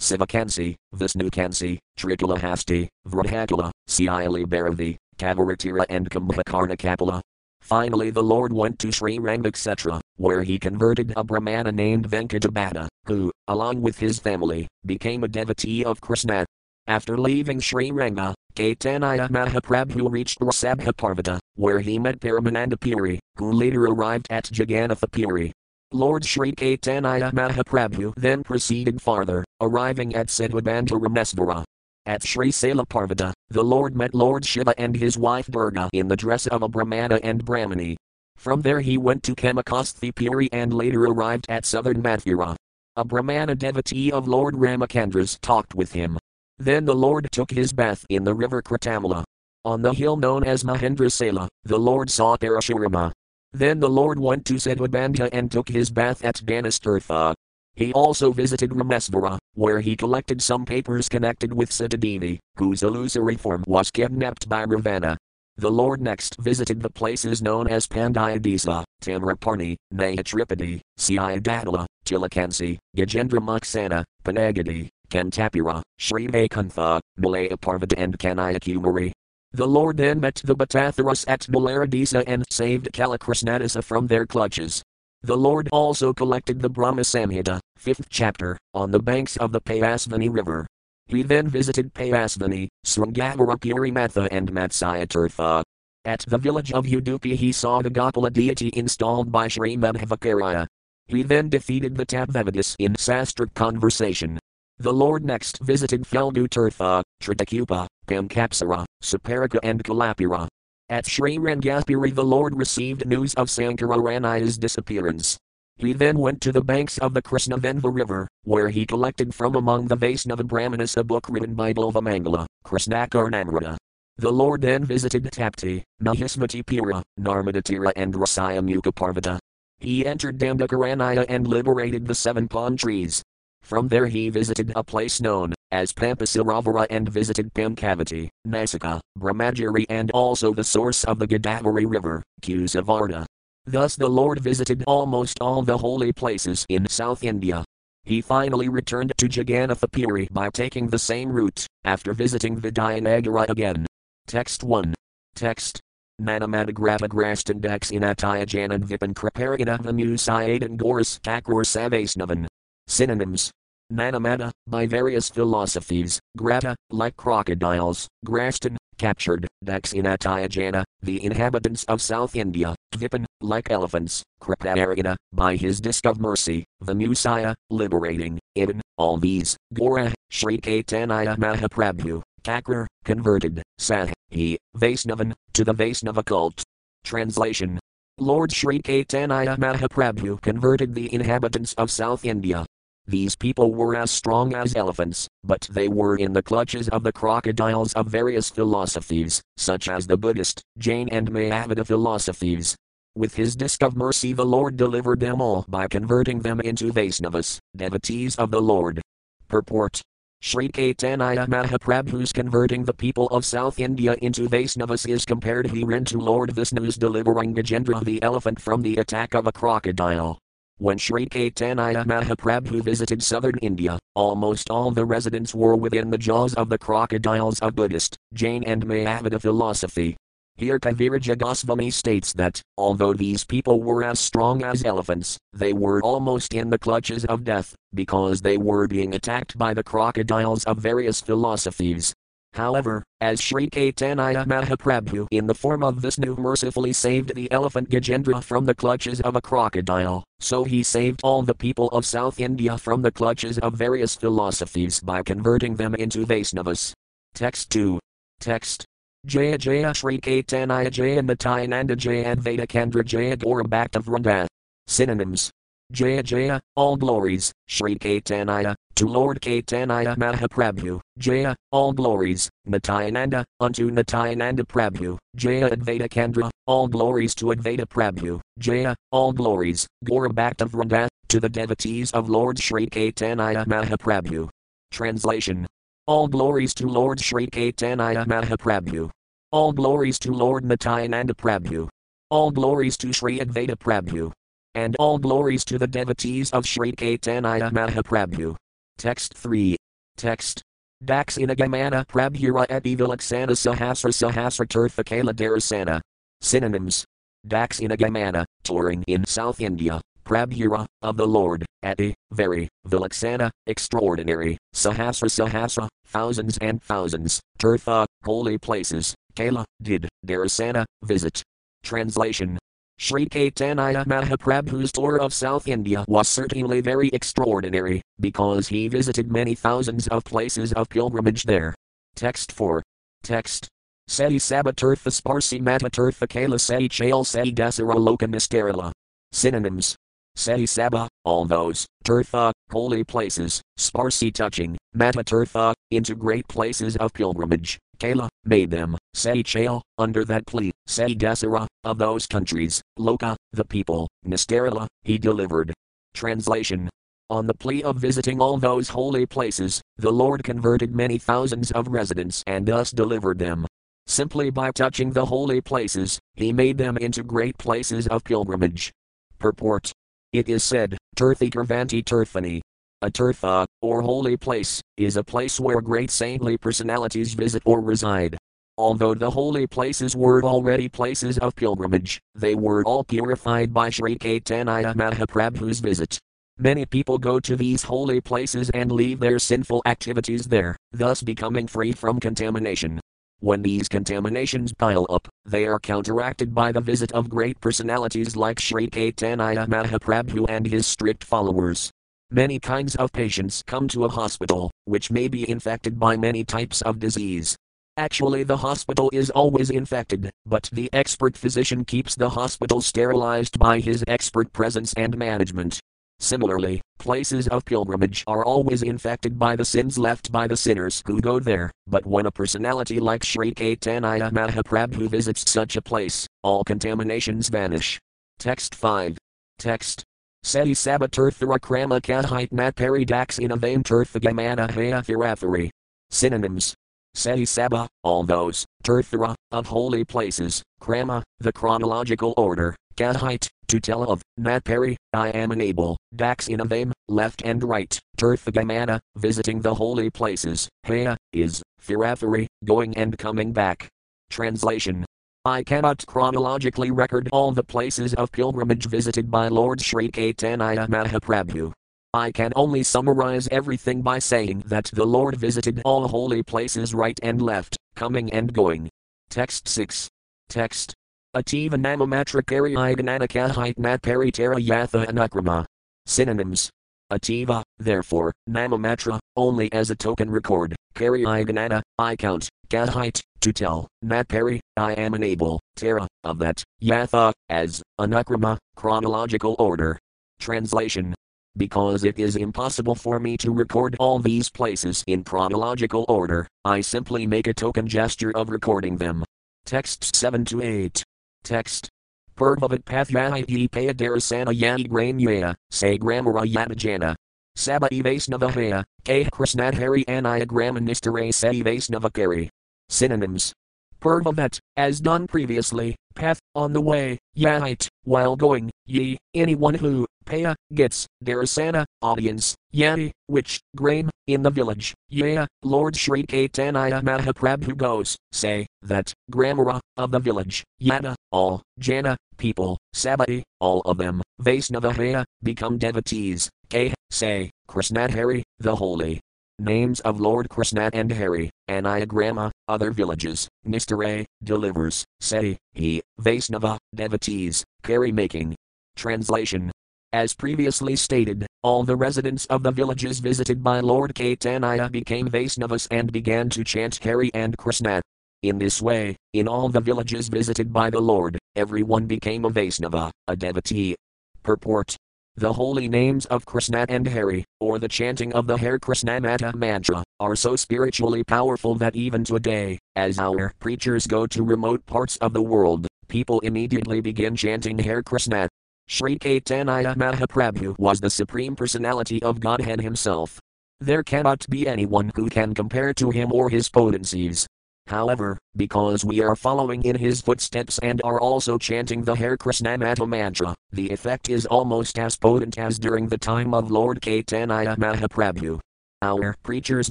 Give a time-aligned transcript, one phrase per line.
[0.00, 7.20] Sivakansi, Visnukansi, Trikulahasti, Vrahakula, Siali Bharavi, Kavaratira and Kumbhakarna Kapila,
[7.60, 12.88] Finally, the Lord went to Sri Rang, etc., where he converted a Brahmana named Venkatabhata,
[13.06, 16.44] who, along with his family, became a devotee of Krishna.
[16.86, 23.84] After leaving Sri Ranga, Caitanya Mahaprabhu reached Rasabhaparvata, where he met Paramananda Puri, who later
[23.84, 25.52] arrived at Jagannatha Puri.
[25.92, 31.64] Lord Sri Caitanya Mahaprabhu then proceeded farther, arriving at Siddhabandha Ramesvara,
[32.06, 36.46] at Sri Parvata, the Lord met Lord Shiva and his wife Durga in the dress
[36.46, 37.96] of a Brahmana and Brahmani.
[38.36, 42.56] From there he went to Kamakasthi Puri and later arrived at southern Mathura.
[42.96, 46.18] A Brahmana devotee of Lord Ramachandras talked with him.
[46.58, 49.24] Then the Lord took his bath in the river Kratamala.
[49.64, 53.12] On the hill known as Mahendra Sela, the Lord saw Parashurama.
[53.52, 57.34] Then the Lord went to Setubandha and took his bath at Ganastirtha.
[57.74, 63.64] He also visited Ramesvara, where he collected some papers connected with Sitadevi, whose illusory form
[63.66, 65.16] was kidnapped by Ravana.
[65.56, 74.04] The Lord next visited the places known as Pandayadisa, Tamraparni, Nayatripadi, Siadatala, Tilakansi, Gajendra Moksana,
[74.24, 79.12] Panagadi, Kantapura, Sri Vaikuntha, Malayaparvata, and Kanyakumari.
[79.52, 84.82] The Lord then met the Batatharas at Malaradisa and saved Kalakrishnadasa from their clutches.
[85.22, 90.32] The Lord also collected the Brahma Samhita, 5th chapter, on the banks of the Payasvani
[90.32, 90.66] river.
[91.08, 95.62] He then visited Payasvani, Sringavara Matha and Matsyatirtha.
[96.06, 100.66] At the village of Udupi he saw the Gopala deity installed by Sri Madhvacarya.
[101.06, 104.38] He then defeated the Tattvavadis in sastric conversation.
[104.78, 110.48] The Lord next visited Falgutirtha, Tritakupa, Pamkapsara, Saparika and Kalapira.
[110.90, 115.38] At Sri Rangapuri the Lord received news of Sankararanya's disappearance.
[115.76, 119.86] He then went to the banks of the Krishnavenva river, where he collected from among
[119.86, 123.76] the Vaisnava Brahmanas a book written by Bilvamangala, Krishnakarnamrita.
[124.16, 129.38] The Lord then visited Tapti, Mahismatipura, Narmadatira and Rasayamuka Parvata.
[129.78, 133.22] He entered Dandakaranya and liberated the seven palm trees.
[133.62, 140.10] From there he visited a place known as Pampasaravara and visited Pancavati, Nasika, Brahmagiri and
[140.10, 143.26] also the source of the Godavari river, Kusavarna.
[143.66, 147.64] Thus the Lord visited almost all the holy places in South India.
[148.04, 153.86] He finally returned to Jagannathapuri by taking the same route, after visiting Vijayanagara again.
[154.26, 154.94] Text 1.
[155.34, 155.80] Text.
[156.20, 162.46] Nanamadagravagrastan Dakshinataya Janan Vipan Kriparina Vamusayadan Gors Takur Savasnavan.
[162.90, 163.52] Synonyms.
[163.92, 172.74] Manamata, by various philosophies, Grata, like crocodiles, Graston, captured, Dakshinatayajana, the inhabitants of South India,
[172.96, 180.12] Vipan, like elephants, Kriparina, by his disc of mercy, Vamusaya, liberating, Idan, all these, Gora,
[180.30, 186.64] Sri Caitanya Mahaprabhu, Thakur, converted, Sah, he, Vaisnavan, to the Vaisnava cult.
[187.04, 187.78] Translation.
[188.18, 192.66] Lord Sri Caitanya Mahaprabhu converted the inhabitants of South India,
[193.10, 197.10] These people were as strong as elephants, but they were in the clutches of the
[197.10, 202.76] crocodiles of various philosophies, such as the Buddhist, Jain, and Mayavada philosophies.
[203.16, 207.58] With his disc of mercy, the Lord delivered them all by converting them into Vaisnavas,
[207.74, 209.02] devotees of the Lord.
[209.48, 210.00] Purport
[210.40, 216.18] Sri Caitanya Mahaprabhu's converting the people of South India into Vaisnavas is compared herein to
[216.18, 220.38] Lord Vishnu's delivering Gajendra the elephant from the attack of a crocodile.
[220.80, 226.54] When Sri Caitanya Mahaprabhu visited southern India, almost all the residents were within the jaws
[226.54, 230.16] of the crocodiles of Buddhist, Jain, and Mayavada philosophy.
[230.56, 236.00] Here Kaviraja Goswami states that, although these people were as strong as elephants, they were
[236.00, 240.78] almost in the clutches of death, because they were being attacked by the crocodiles of
[240.78, 242.14] various philosophies.
[242.52, 248.42] However, as Sri Caitanya Mahaprabhu in the form of Vishnu mercifully saved the elephant Gajendra
[248.42, 252.76] from the clutches of a crocodile, so he saved all the people of South India
[252.76, 256.92] from the clutches of various philosophies by converting them into Vaisnavas.
[257.34, 257.98] Text 2.
[258.40, 258.84] Text.
[259.26, 264.48] Jaya Jaya Sri Caitanya Jaya Nityananda Jaya Advaita Kendra Jaya Gaura Bhakta
[264.86, 265.50] Synonyms
[265.92, 273.90] Jaya Jaya, all glories, Sri Caitanya, to Lord Caitanya Mahaprabhu, Jaya, all glories, Nityananda, unto
[273.90, 280.66] Nityananda Prabhu, Jaya Advaita Kendra, all glories to Advaita Prabhu, Jaya, all glories, Gaura Bhakta
[280.66, 284.48] Vrinda, to the devotees of Lord Sri Caitanya Mahaprabhu.
[284.92, 285.66] Translation
[286.06, 289.10] All glories to Lord Sri Caitanya Mahaprabhu.
[289.50, 291.88] All glories to Lord Nityananda Prabhu.
[292.30, 294.32] All glories to Sri Advaita Prabhu
[294.74, 298.56] and all glories to the devotees of Sri Caitanya Mahaprabhu.
[298.98, 299.76] Text 3.
[300.16, 300.62] Text.
[301.04, 306.00] Daksinagamana Prabhura eti Vilaksana Sahasra Sahasra Tirthakala Darasana.
[306.40, 307.04] Synonyms.
[307.46, 315.88] Daksinagamana, touring in South India, Prabhura, of the Lord, eti, very, Vilaksana, extraordinary, Sahasra Sahasra,
[316.06, 321.42] thousands and thousands, Tirtha, holy places, Kala, did, Darasana, visit.
[321.82, 322.58] Translation
[323.00, 329.54] Sri Caitanya Mahaprabhu's tour of South India was certainly very extraordinary, because he visited many
[329.54, 331.74] thousands of places of pilgrimage there.
[332.14, 332.82] Text 4.
[333.22, 333.68] Text.
[334.06, 338.92] Seti Sabatirtha Sparsi Matatirtha Kala Seti Chail Seti Dasara Loka
[339.32, 339.96] Synonyms
[340.36, 347.78] Seti Saba, all those, Tirtha, holy places, Sparsi touching, Matatirtha, into great places of pilgrimage,
[348.00, 353.64] Kala, made them, say Chail, under that plea, Seti Dasara, of those countries, Loka, the
[353.64, 355.72] people, Nistarala, he delivered.
[356.14, 356.88] Translation
[357.28, 361.86] on the plea of visiting all those holy places, the Lord converted many thousands of
[361.86, 363.66] residents and thus delivered them.
[364.08, 368.90] Simply by touching the holy places, he made them into great places of pilgrimage.
[369.38, 369.92] Purport
[370.32, 372.60] it is said, Tirthi Kirvanti Tirthani.
[373.02, 377.80] A tirtha, uh, or holy place, is a place where great saintly personalities visit or
[377.80, 378.36] reside.
[378.76, 384.18] Although the holy places were already places of pilgrimage, they were all purified by Sri
[384.18, 386.18] Caitanya Mahaprabhu's visit.
[386.58, 391.68] Many people go to these holy places and leave their sinful activities there, thus becoming
[391.68, 393.00] free from contamination.
[393.38, 398.60] When these contaminations pile up, they are counteracted by the visit of great personalities like
[398.60, 401.90] Sri Caitanya Mahaprabhu and his strict followers.
[402.32, 406.80] Many kinds of patients come to a hospital, which may be infected by many types
[406.82, 407.56] of disease.
[407.96, 413.80] Actually, the hospital is always infected, but the expert physician keeps the hospital sterilized by
[413.80, 415.80] his expert presence and management.
[416.20, 421.20] Similarly, places of pilgrimage are always infected by the sins left by the sinners who
[421.20, 426.62] go there, but when a personality like Sri Caitanya Mahaprabhu visits such a place, all
[426.62, 427.98] contaminations vanish.
[428.38, 429.18] Text 5.
[429.58, 430.04] Text.
[430.42, 435.70] Seti Sabatirthara Krama Kahite Natpari Dax Inavame Tirthagamana Haya.
[436.10, 436.74] Synonyms
[437.14, 444.04] Seti Saba, all those, Tirthara, of holy places, Krama, the chronological order, Kahite, to tell
[444.10, 450.68] of, Natpari, I am unable, Dax Inavame, left and right, Tirthagamana, visiting the holy places,
[450.86, 453.88] Haya, is, Thirathari, going and coming back.
[454.30, 455.04] Translation
[455.46, 461.72] I cannot chronologically record all the places of pilgrimage visited by Lord Sri Caitanya Mahaprabhu.
[462.12, 467.18] I can only summarize everything by saying that the Lord visited all holy places right
[467.22, 468.90] and left, coming and going.
[469.30, 470.10] Text 6.
[470.50, 470.94] Text.
[471.34, 475.64] Ativa namamatra kariyagananakahite natparitara yatha anakrama.
[476.04, 476.68] Synonyms.
[477.10, 484.60] Ativa, therefore, namamatra, only as a token record, kariyaganana, I count, kahite, to tell, natpari,
[484.76, 489.98] I am unable, tara, of that, yatha, as, anakrama, chronological order.
[490.38, 491.14] Translation
[491.56, 496.80] because it is impossible for me to record all these places in chronological order, I
[496.80, 499.24] simply make a token gesture of recording them.
[499.66, 501.02] Text 7 to 8.
[501.42, 501.88] Text.
[502.36, 507.14] Purvavat pathyai paya darasana yani granyaya, say gramara yadajana.
[507.56, 512.48] Saba evasnavahaya, k krisnadhari aniagramanistare se evasnavakari.
[512.90, 513.52] Synonyms.
[514.00, 520.54] Purvavat, as done previously, path, on the way, yait, while going, ye, anyone who, paya,
[520.74, 528.16] gets, darasana, audience, yani, which, grain, in the village, yeah, Lord Sri Caitanya Mahaprabhu goes,
[528.32, 535.24] say, that, grammara, of the village, yada, all, jana, people, sabai, all of them, Vaisnavahaya,
[535.42, 539.20] become devotees, k, say, Krishnadhari, the holy.
[539.60, 547.62] Names of Lord Krishna and Hari, Aniagramma, other villages, Nistare, delivers, say, he, Vaisnava, devotees,
[547.82, 548.54] carry making.
[548.96, 549.70] Translation
[550.12, 555.86] as previously stated, all the residents of the villages visited by Lord Caitanya became Vaisnavas
[555.92, 558.02] and began to chant Hari and Krishna.
[558.42, 563.10] In this way, in all the villages visited by the Lord, everyone became a Vaisnava,
[563.28, 563.94] a devotee.
[564.42, 564.96] Purport
[565.40, 570.04] the holy names of Krishna and Hari, or the chanting of the Hare Krishna maha-mantra,
[570.20, 575.32] are so spiritually powerful that even today, as our preachers go to remote parts of
[575.32, 578.50] the world, people immediately begin chanting Hare Krishna.
[578.86, 583.40] Sri Caitanya Mahaprabhu was the Supreme Personality of Godhead Himself.
[583.80, 587.46] There cannot be anyone who can compare to Him or His potencies.
[587.86, 592.78] However, because we are following in his footsteps and are also chanting the Hare Krishna
[592.78, 598.60] maha-mantra, the effect is almost as potent as during the time of Lord Caitanya Mahaprabhu.
[599.02, 599.90] Our preachers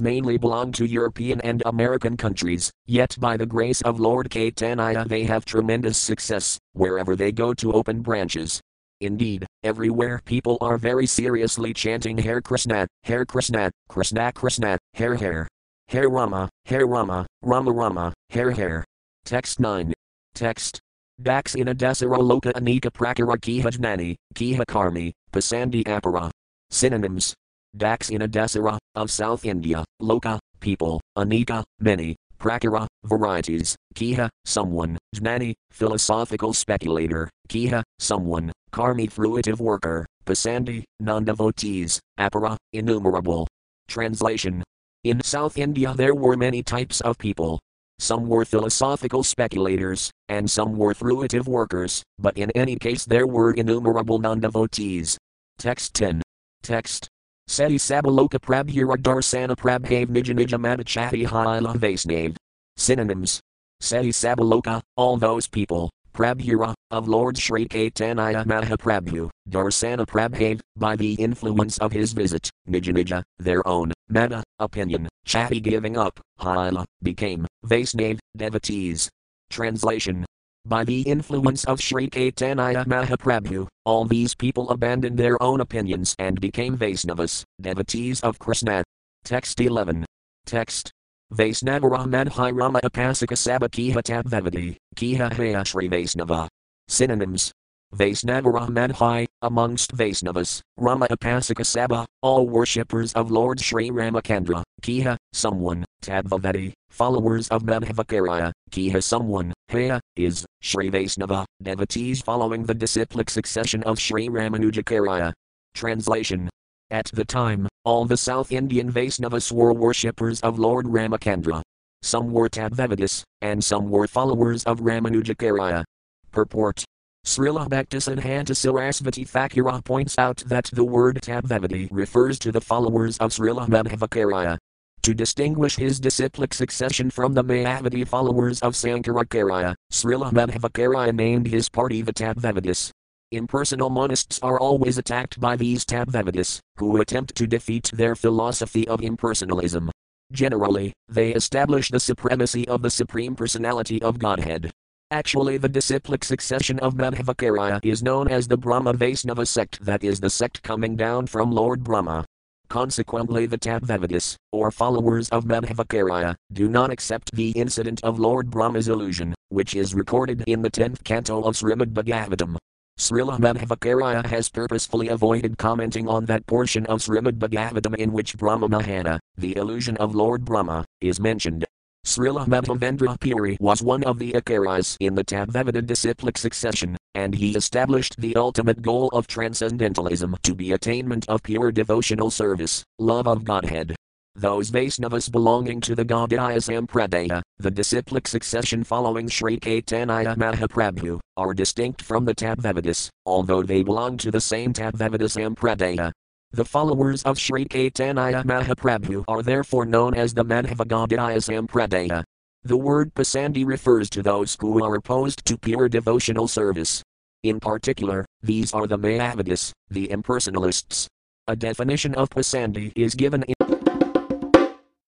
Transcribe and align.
mainly 0.00 0.38
belong 0.38 0.70
to 0.72 0.86
European 0.86 1.40
and 1.40 1.62
American 1.66 2.16
countries, 2.16 2.70
yet 2.86 3.16
by 3.18 3.36
the 3.36 3.44
grace 3.44 3.82
of 3.82 3.98
Lord 3.98 4.30
Caitanya 4.30 5.08
they 5.08 5.24
have 5.24 5.44
tremendous 5.44 5.98
success, 5.98 6.58
wherever 6.74 7.16
they 7.16 7.32
go 7.32 7.52
to 7.54 7.72
open 7.72 8.02
branches. 8.02 8.60
Indeed, 9.00 9.46
everywhere 9.64 10.20
people 10.24 10.58
are 10.60 10.78
very 10.78 11.06
seriously 11.06 11.72
chanting 11.72 12.18
Hare 12.18 12.40
Krishna, 12.40 12.86
Hare 13.02 13.24
Krishna, 13.24 13.72
Krishna 13.88 14.30
Krishna, 14.32 14.78
Hare 14.94 15.16
Hare. 15.16 15.48
Hare 15.90 16.08
Rama, 16.08 16.48
Hare 16.66 16.86
Rama, 16.86 17.26
Rama 17.42 17.72
Rama, 17.72 18.12
Hare 18.30 18.52
Hare. 18.52 18.84
Text 19.24 19.58
9. 19.58 19.92
Text. 20.36 20.78
Dax 21.20 21.56
in 21.56 21.66
Adesara 21.66 22.16
Loka 22.16 22.52
Anika 22.52 22.92
Prakara 22.92 23.36
Kiha 23.36 23.64
Jnani, 23.64 24.14
Kiha 24.32 24.64
Karmi, 24.66 25.10
Pasandi 25.32 25.82
Apara. 25.82 26.30
Synonyms. 26.70 27.34
Dax 27.76 28.10
in 28.10 28.20
Adesara, 28.20 28.78
of 28.94 29.10
South 29.10 29.44
India, 29.44 29.84
Loka, 30.00 30.38
people, 30.60 31.00
Anika, 31.18 31.64
many, 31.80 32.14
Prakara, 32.38 32.86
varieties, 33.02 33.74
Kiha, 33.96 34.28
someone, 34.44 34.96
Jnani, 35.16 35.54
philosophical 35.72 36.52
speculator, 36.52 37.28
Kiha, 37.48 37.82
someone, 37.98 38.52
Karmi 38.72 39.10
fruitive 39.10 39.58
worker, 39.58 40.06
Pasandi, 40.24 40.84
non-devotees, 41.00 41.98
Apara, 42.16 42.56
innumerable. 42.72 43.48
Translation 43.88 44.62
in 45.02 45.22
South 45.22 45.56
India, 45.56 45.94
there 45.96 46.14
were 46.14 46.36
many 46.36 46.62
types 46.62 47.00
of 47.00 47.16
people. 47.16 47.58
Some 47.98 48.28
were 48.28 48.44
philosophical 48.44 49.22
speculators, 49.22 50.10
and 50.28 50.50
some 50.50 50.76
were 50.76 50.94
fruitive 50.94 51.46
workers, 51.46 52.02
but 52.18 52.36
in 52.36 52.50
any 52.52 52.76
case, 52.76 53.06
there 53.06 53.26
were 53.26 53.52
innumerable 53.52 54.18
non 54.18 54.40
devotees. 54.40 55.16
Text 55.58 55.94
10. 55.94 56.22
Text. 56.62 57.08
Seti 57.46 57.78
Sabaloka 57.78 58.38
Prabhura 58.38 58.96
Darsana 58.96 59.56
Prabhav 59.56 60.06
Nijanija 60.06 60.58
Madachati 60.58 61.26
Haila 61.26 61.76
Vaisnav. 61.76 62.36
Synonyms. 62.76 63.40
Seti 63.80 64.10
Sabaloka, 64.10 64.82
all 64.96 65.16
those 65.16 65.46
people, 65.46 65.90
Prabhura, 66.20 66.74
of 66.90 67.08
Lord 67.08 67.38
Sri 67.38 67.66
Caitanya 67.66 68.44
Mahaprabhu, 68.44 69.30
Darsana 69.48 70.04
Prabhav, 70.04 70.60
by 70.76 70.94
the 70.94 71.14
influence 71.14 71.78
of 71.78 71.92
his 71.92 72.12
visit, 72.12 72.50
Nijanija, 72.68 73.22
their 73.38 73.66
own, 73.66 73.90
Mata, 74.10 74.42
opinion, 74.58 75.08
Chatti 75.24 75.62
giving 75.62 75.96
up, 75.96 76.20
Haila, 76.38 76.84
became, 77.02 77.46
Vaisnav, 77.64 78.18
devotees. 78.36 79.08
Translation 79.48 80.26
by 80.66 80.84
the 80.84 81.00
influence 81.02 81.64
of 81.64 81.80
Sri 81.80 82.10
Caitanya 82.10 82.84
Mahaprabhu, 82.84 83.66
all 83.86 84.04
these 84.04 84.34
people 84.34 84.68
abandoned 84.68 85.18
their 85.18 85.42
own 85.42 85.62
opinions 85.62 86.14
and 86.18 86.38
became 86.38 86.76
Vaisnavas, 86.76 87.44
devotees 87.62 88.20
of 88.20 88.38
Krishna. 88.38 88.84
Text 89.24 89.58
11. 89.58 90.04
Text. 90.44 90.92
Vaisnavara 91.32 92.06
Madhai 92.06 92.50
Rama 92.52 92.80
Apasika 92.82 93.36
Sabakiha 93.36 94.02
Tattvavadi, 94.02 94.76
Kiha 94.96 95.32
Haya 95.32 95.64
Sri 95.64 95.88
Vaisnava. 95.88 96.48
Synonyms. 96.88 97.52
Vaisnavara 97.94 98.68
Madhai, 98.68 99.26
amongst 99.42 99.96
Vaisnavas, 99.96 100.60
Rama 100.76 101.06
Apasika 101.08 101.64
Saba, 101.64 102.04
all 102.20 102.48
worshippers 102.48 103.12
of 103.12 103.30
Lord 103.30 103.60
Sri 103.60 103.90
Ramacandra, 103.90 104.64
Kiha, 104.82 105.16
someone, 105.32 105.84
Tattvavadi, 106.02 106.72
followers 106.88 107.46
of 107.48 107.62
Madhvacarya, 107.62 108.50
Kiha 108.72 109.00
someone, 109.00 109.52
Haya, 109.70 110.00
is, 110.16 110.44
Sri 110.62 110.90
Vaisnava, 110.90 111.44
devotees 111.62 112.20
following 112.20 112.64
the 112.64 112.74
disciplic 112.74 113.30
succession 113.30 113.84
of 113.84 114.00
Sri 114.00 114.28
Ramanujacarya. 114.28 115.32
Translation 115.74 116.50
at 116.90 117.10
the 117.12 117.24
time, 117.24 117.68
all 117.84 118.04
the 118.04 118.16
South 118.16 118.52
Indian 118.52 118.90
Vaisnavas 118.90 119.52
were 119.52 119.72
worshippers 119.72 120.40
of 120.40 120.58
Lord 120.58 120.86
Ramacandra. 120.86 121.62
Some 122.02 122.32
were 122.32 122.48
Tattvavadis, 122.48 123.22
and 123.40 123.62
some 123.62 123.90
were 123.90 124.06
followers 124.06 124.64
of 124.64 124.80
Ramanujacarya. 124.80 125.84
Purport 126.32 126.84
Srila 127.26 127.68
Bhaktisiddhanta 127.68 128.54
Sarasvati 128.56 129.28
Thakura 129.28 129.84
points 129.84 130.16
out 130.18 130.38
that 130.46 130.70
the 130.72 130.84
word 130.84 131.20
Tattvavadi 131.22 131.88
refers 131.90 132.38
to 132.38 132.50
the 132.50 132.60
followers 132.60 133.18
of 133.18 133.30
Srila 133.30 133.68
Madhvacarya. 133.68 134.58
To 135.02 135.14
distinguish 135.14 135.76
his 135.76 136.00
disciplic 136.00 136.52
succession 136.52 137.10
from 137.10 137.34
the 137.34 137.44
Mayavadi 137.44 138.06
followers 138.06 138.60
of 138.60 138.74
Sankaracharya, 138.74 139.74
Srila 139.92 140.32
Madhvacarya 140.32 141.14
named 141.14 141.46
his 141.46 141.68
party 141.68 142.02
the 142.02 142.12
Tattvavadis. 142.12 142.90
Impersonal 143.32 143.90
monists 143.90 144.40
are 144.42 144.58
always 144.58 144.98
attacked 144.98 145.38
by 145.38 145.54
these 145.54 145.84
Tattvavadis, 145.84 146.58
who 146.78 147.00
attempt 147.00 147.36
to 147.36 147.46
defeat 147.46 147.88
their 147.94 148.16
philosophy 148.16 148.88
of 148.88 149.00
impersonalism. 149.02 149.88
Generally, 150.32 150.92
they 151.08 151.32
establish 151.32 151.90
the 151.90 152.00
supremacy 152.00 152.66
of 152.66 152.82
the 152.82 152.90
Supreme 152.90 153.36
Personality 153.36 154.02
of 154.02 154.18
Godhead. 154.18 154.72
Actually, 155.12 155.58
the 155.58 155.68
disciplic 155.68 156.24
succession 156.24 156.80
of 156.80 156.94
Madhvacarya 156.94 157.78
is 157.84 158.02
known 158.02 158.26
as 158.26 158.48
the 158.48 158.56
Brahma 158.56 158.94
Vaisnava 158.94 159.46
sect, 159.46 159.78
that 159.84 160.02
is, 160.02 160.18
the 160.18 160.30
sect 160.30 160.60
coming 160.64 160.96
down 160.96 161.28
from 161.28 161.52
Lord 161.52 161.84
Brahma. 161.84 162.24
Consequently, 162.68 163.46
the 163.46 163.58
Tattvavadis, 163.58 164.34
or 164.50 164.72
followers 164.72 165.28
of 165.28 165.44
Madhvacarya, 165.44 166.34
do 166.52 166.68
not 166.68 166.90
accept 166.90 167.30
the 167.36 167.52
incident 167.52 168.02
of 168.02 168.18
Lord 168.18 168.50
Brahma's 168.50 168.88
illusion, 168.88 169.36
which 169.50 169.76
is 169.76 169.94
recorded 169.94 170.42
in 170.48 170.62
the 170.62 170.70
10th 170.70 171.04
canto 171.04 171.42
of 171.42 171.54
Srimad 171.54 171.92
Bhagavatam. 171.92 172.56
Srila 173.00 173.38
Madhvacarya 173.38 174.26
has 174.26 174.50
purposefully 174.50 175.08
avoided 175.08 175.56
commenting 175.56 176.06
on 176.06 176.26
that 176.26 176.46
portion 176.46 176.84
of 176.84 177.00
Srimad 177.00 177.38
Bhagavatam 177.38 177.96
in 177.96 178.12
which 178.12 178.36
Brahma 178.36 178.68
Mahana, 178.68 179.18
the 179.38 179.56
illusion 179.56 179.96
of 179.96 180.14
Lord 180.14 180.44
Brahma, 180.44 180.84
is 181.00 181.18
mentioned. 181.18 181.64
Srila 182.06 182.46
Madhavendra 182.46 183.18
Puri 183.18 183.56
was 183.58 183.82
one 183.82 184.04
of 184.04 184.18
the 184.18 184.32
Acharyas 184.32 184.98
in 185.00 185.14
the 185.14 185.24
Tattvavada 185.24 185.86
disciplic 185.86 186.36
succession, 186.36 186.98
and 187.14 187.34
he 187.34 187.56
established 187.56 188.16
the 188.18 188.36
ultimate 188.36 188.82
goal 188.82 189.08
of 189.14 189.26
transcendentalism 189.26 190.36
to 190.42 190.54
be 190.54 190.72
attainment 190.72 191.26
of 191.26 191.42
pure 191.42 191.72
devotional 191.72 192.30
service, 192.30 192.84
love 192.98 193.26
of 193.26 193.44
Godhead. 193.44 193.96
Those 194.36 194.70
Vaisnavas 194.70 195.30
belonging 195.30 195.80
to 195.80 195.96
the 195.96 196.04
Gaudiya 196.04 196.56
Sampradaya, 196.58 197.42
the 197.58 197.70
disciplic 197.70 198.28
succession 198.28 198.84
following 198.84 199.28
Sri 199.28 199.58
Caitanya 199.58 200.36
Mahaprabhu, 200.36 201.18
are 201.36 201.52
distinct 201.52 202.00
from 202.00 202.24
the 202.24 202.34
Tattvavadis, 202.34 203.08
although 203.26 203.62
they 203.62 203.82
belong 203.82 204.16
to 204.18 204.30
the 204.30 204.40
same 204.40 204.72
Tattvavada 204.72 205.28
Sampradaya. 205.28 206.12
The 206.52 206.64
followers 206.64 207.24
of 207.24 207.38
Sri 207.38 207.64
Caitanya 207.64 208.44
Mahaprabhu 208.44 209.24
are 209.26 209.42
therefore 209.42 209.84
known 209.84 210.14
as 210.14 210.32
the 210.32 210.44
Madhava 210.44 210.86
Gaudiya 210.86 211.38
Sampradaya. 211.38 212.22
The 212.62 212.76
word 212.76 213.12
pasandi 213.14 213.66
refers 213.66 214.08
to 214.10 214.22
those 214.22 214.56
who 214.60 214.84
are 214.84 214.94
opposed 214.94 215.44
to 215.46 215.58
pure 215.58 215.88
devotional 215.88 216.46
service. 216.46 217.02
In 217.42 217.58
particular, 217.58 218.24
these 218.42 218.72
are 218.72 218.86
the 218.86 218.98
Mayavadis, 218.98 219.72
the 219.90 220.06
impersonalists. 220.08 221.06
A 221.48 221.56
definition 221.56 222.14
of 222.14 222.30
pasandi 222.30 222.92
is 222.94 223.14
given 223.14 223.42
in 223.42 223.79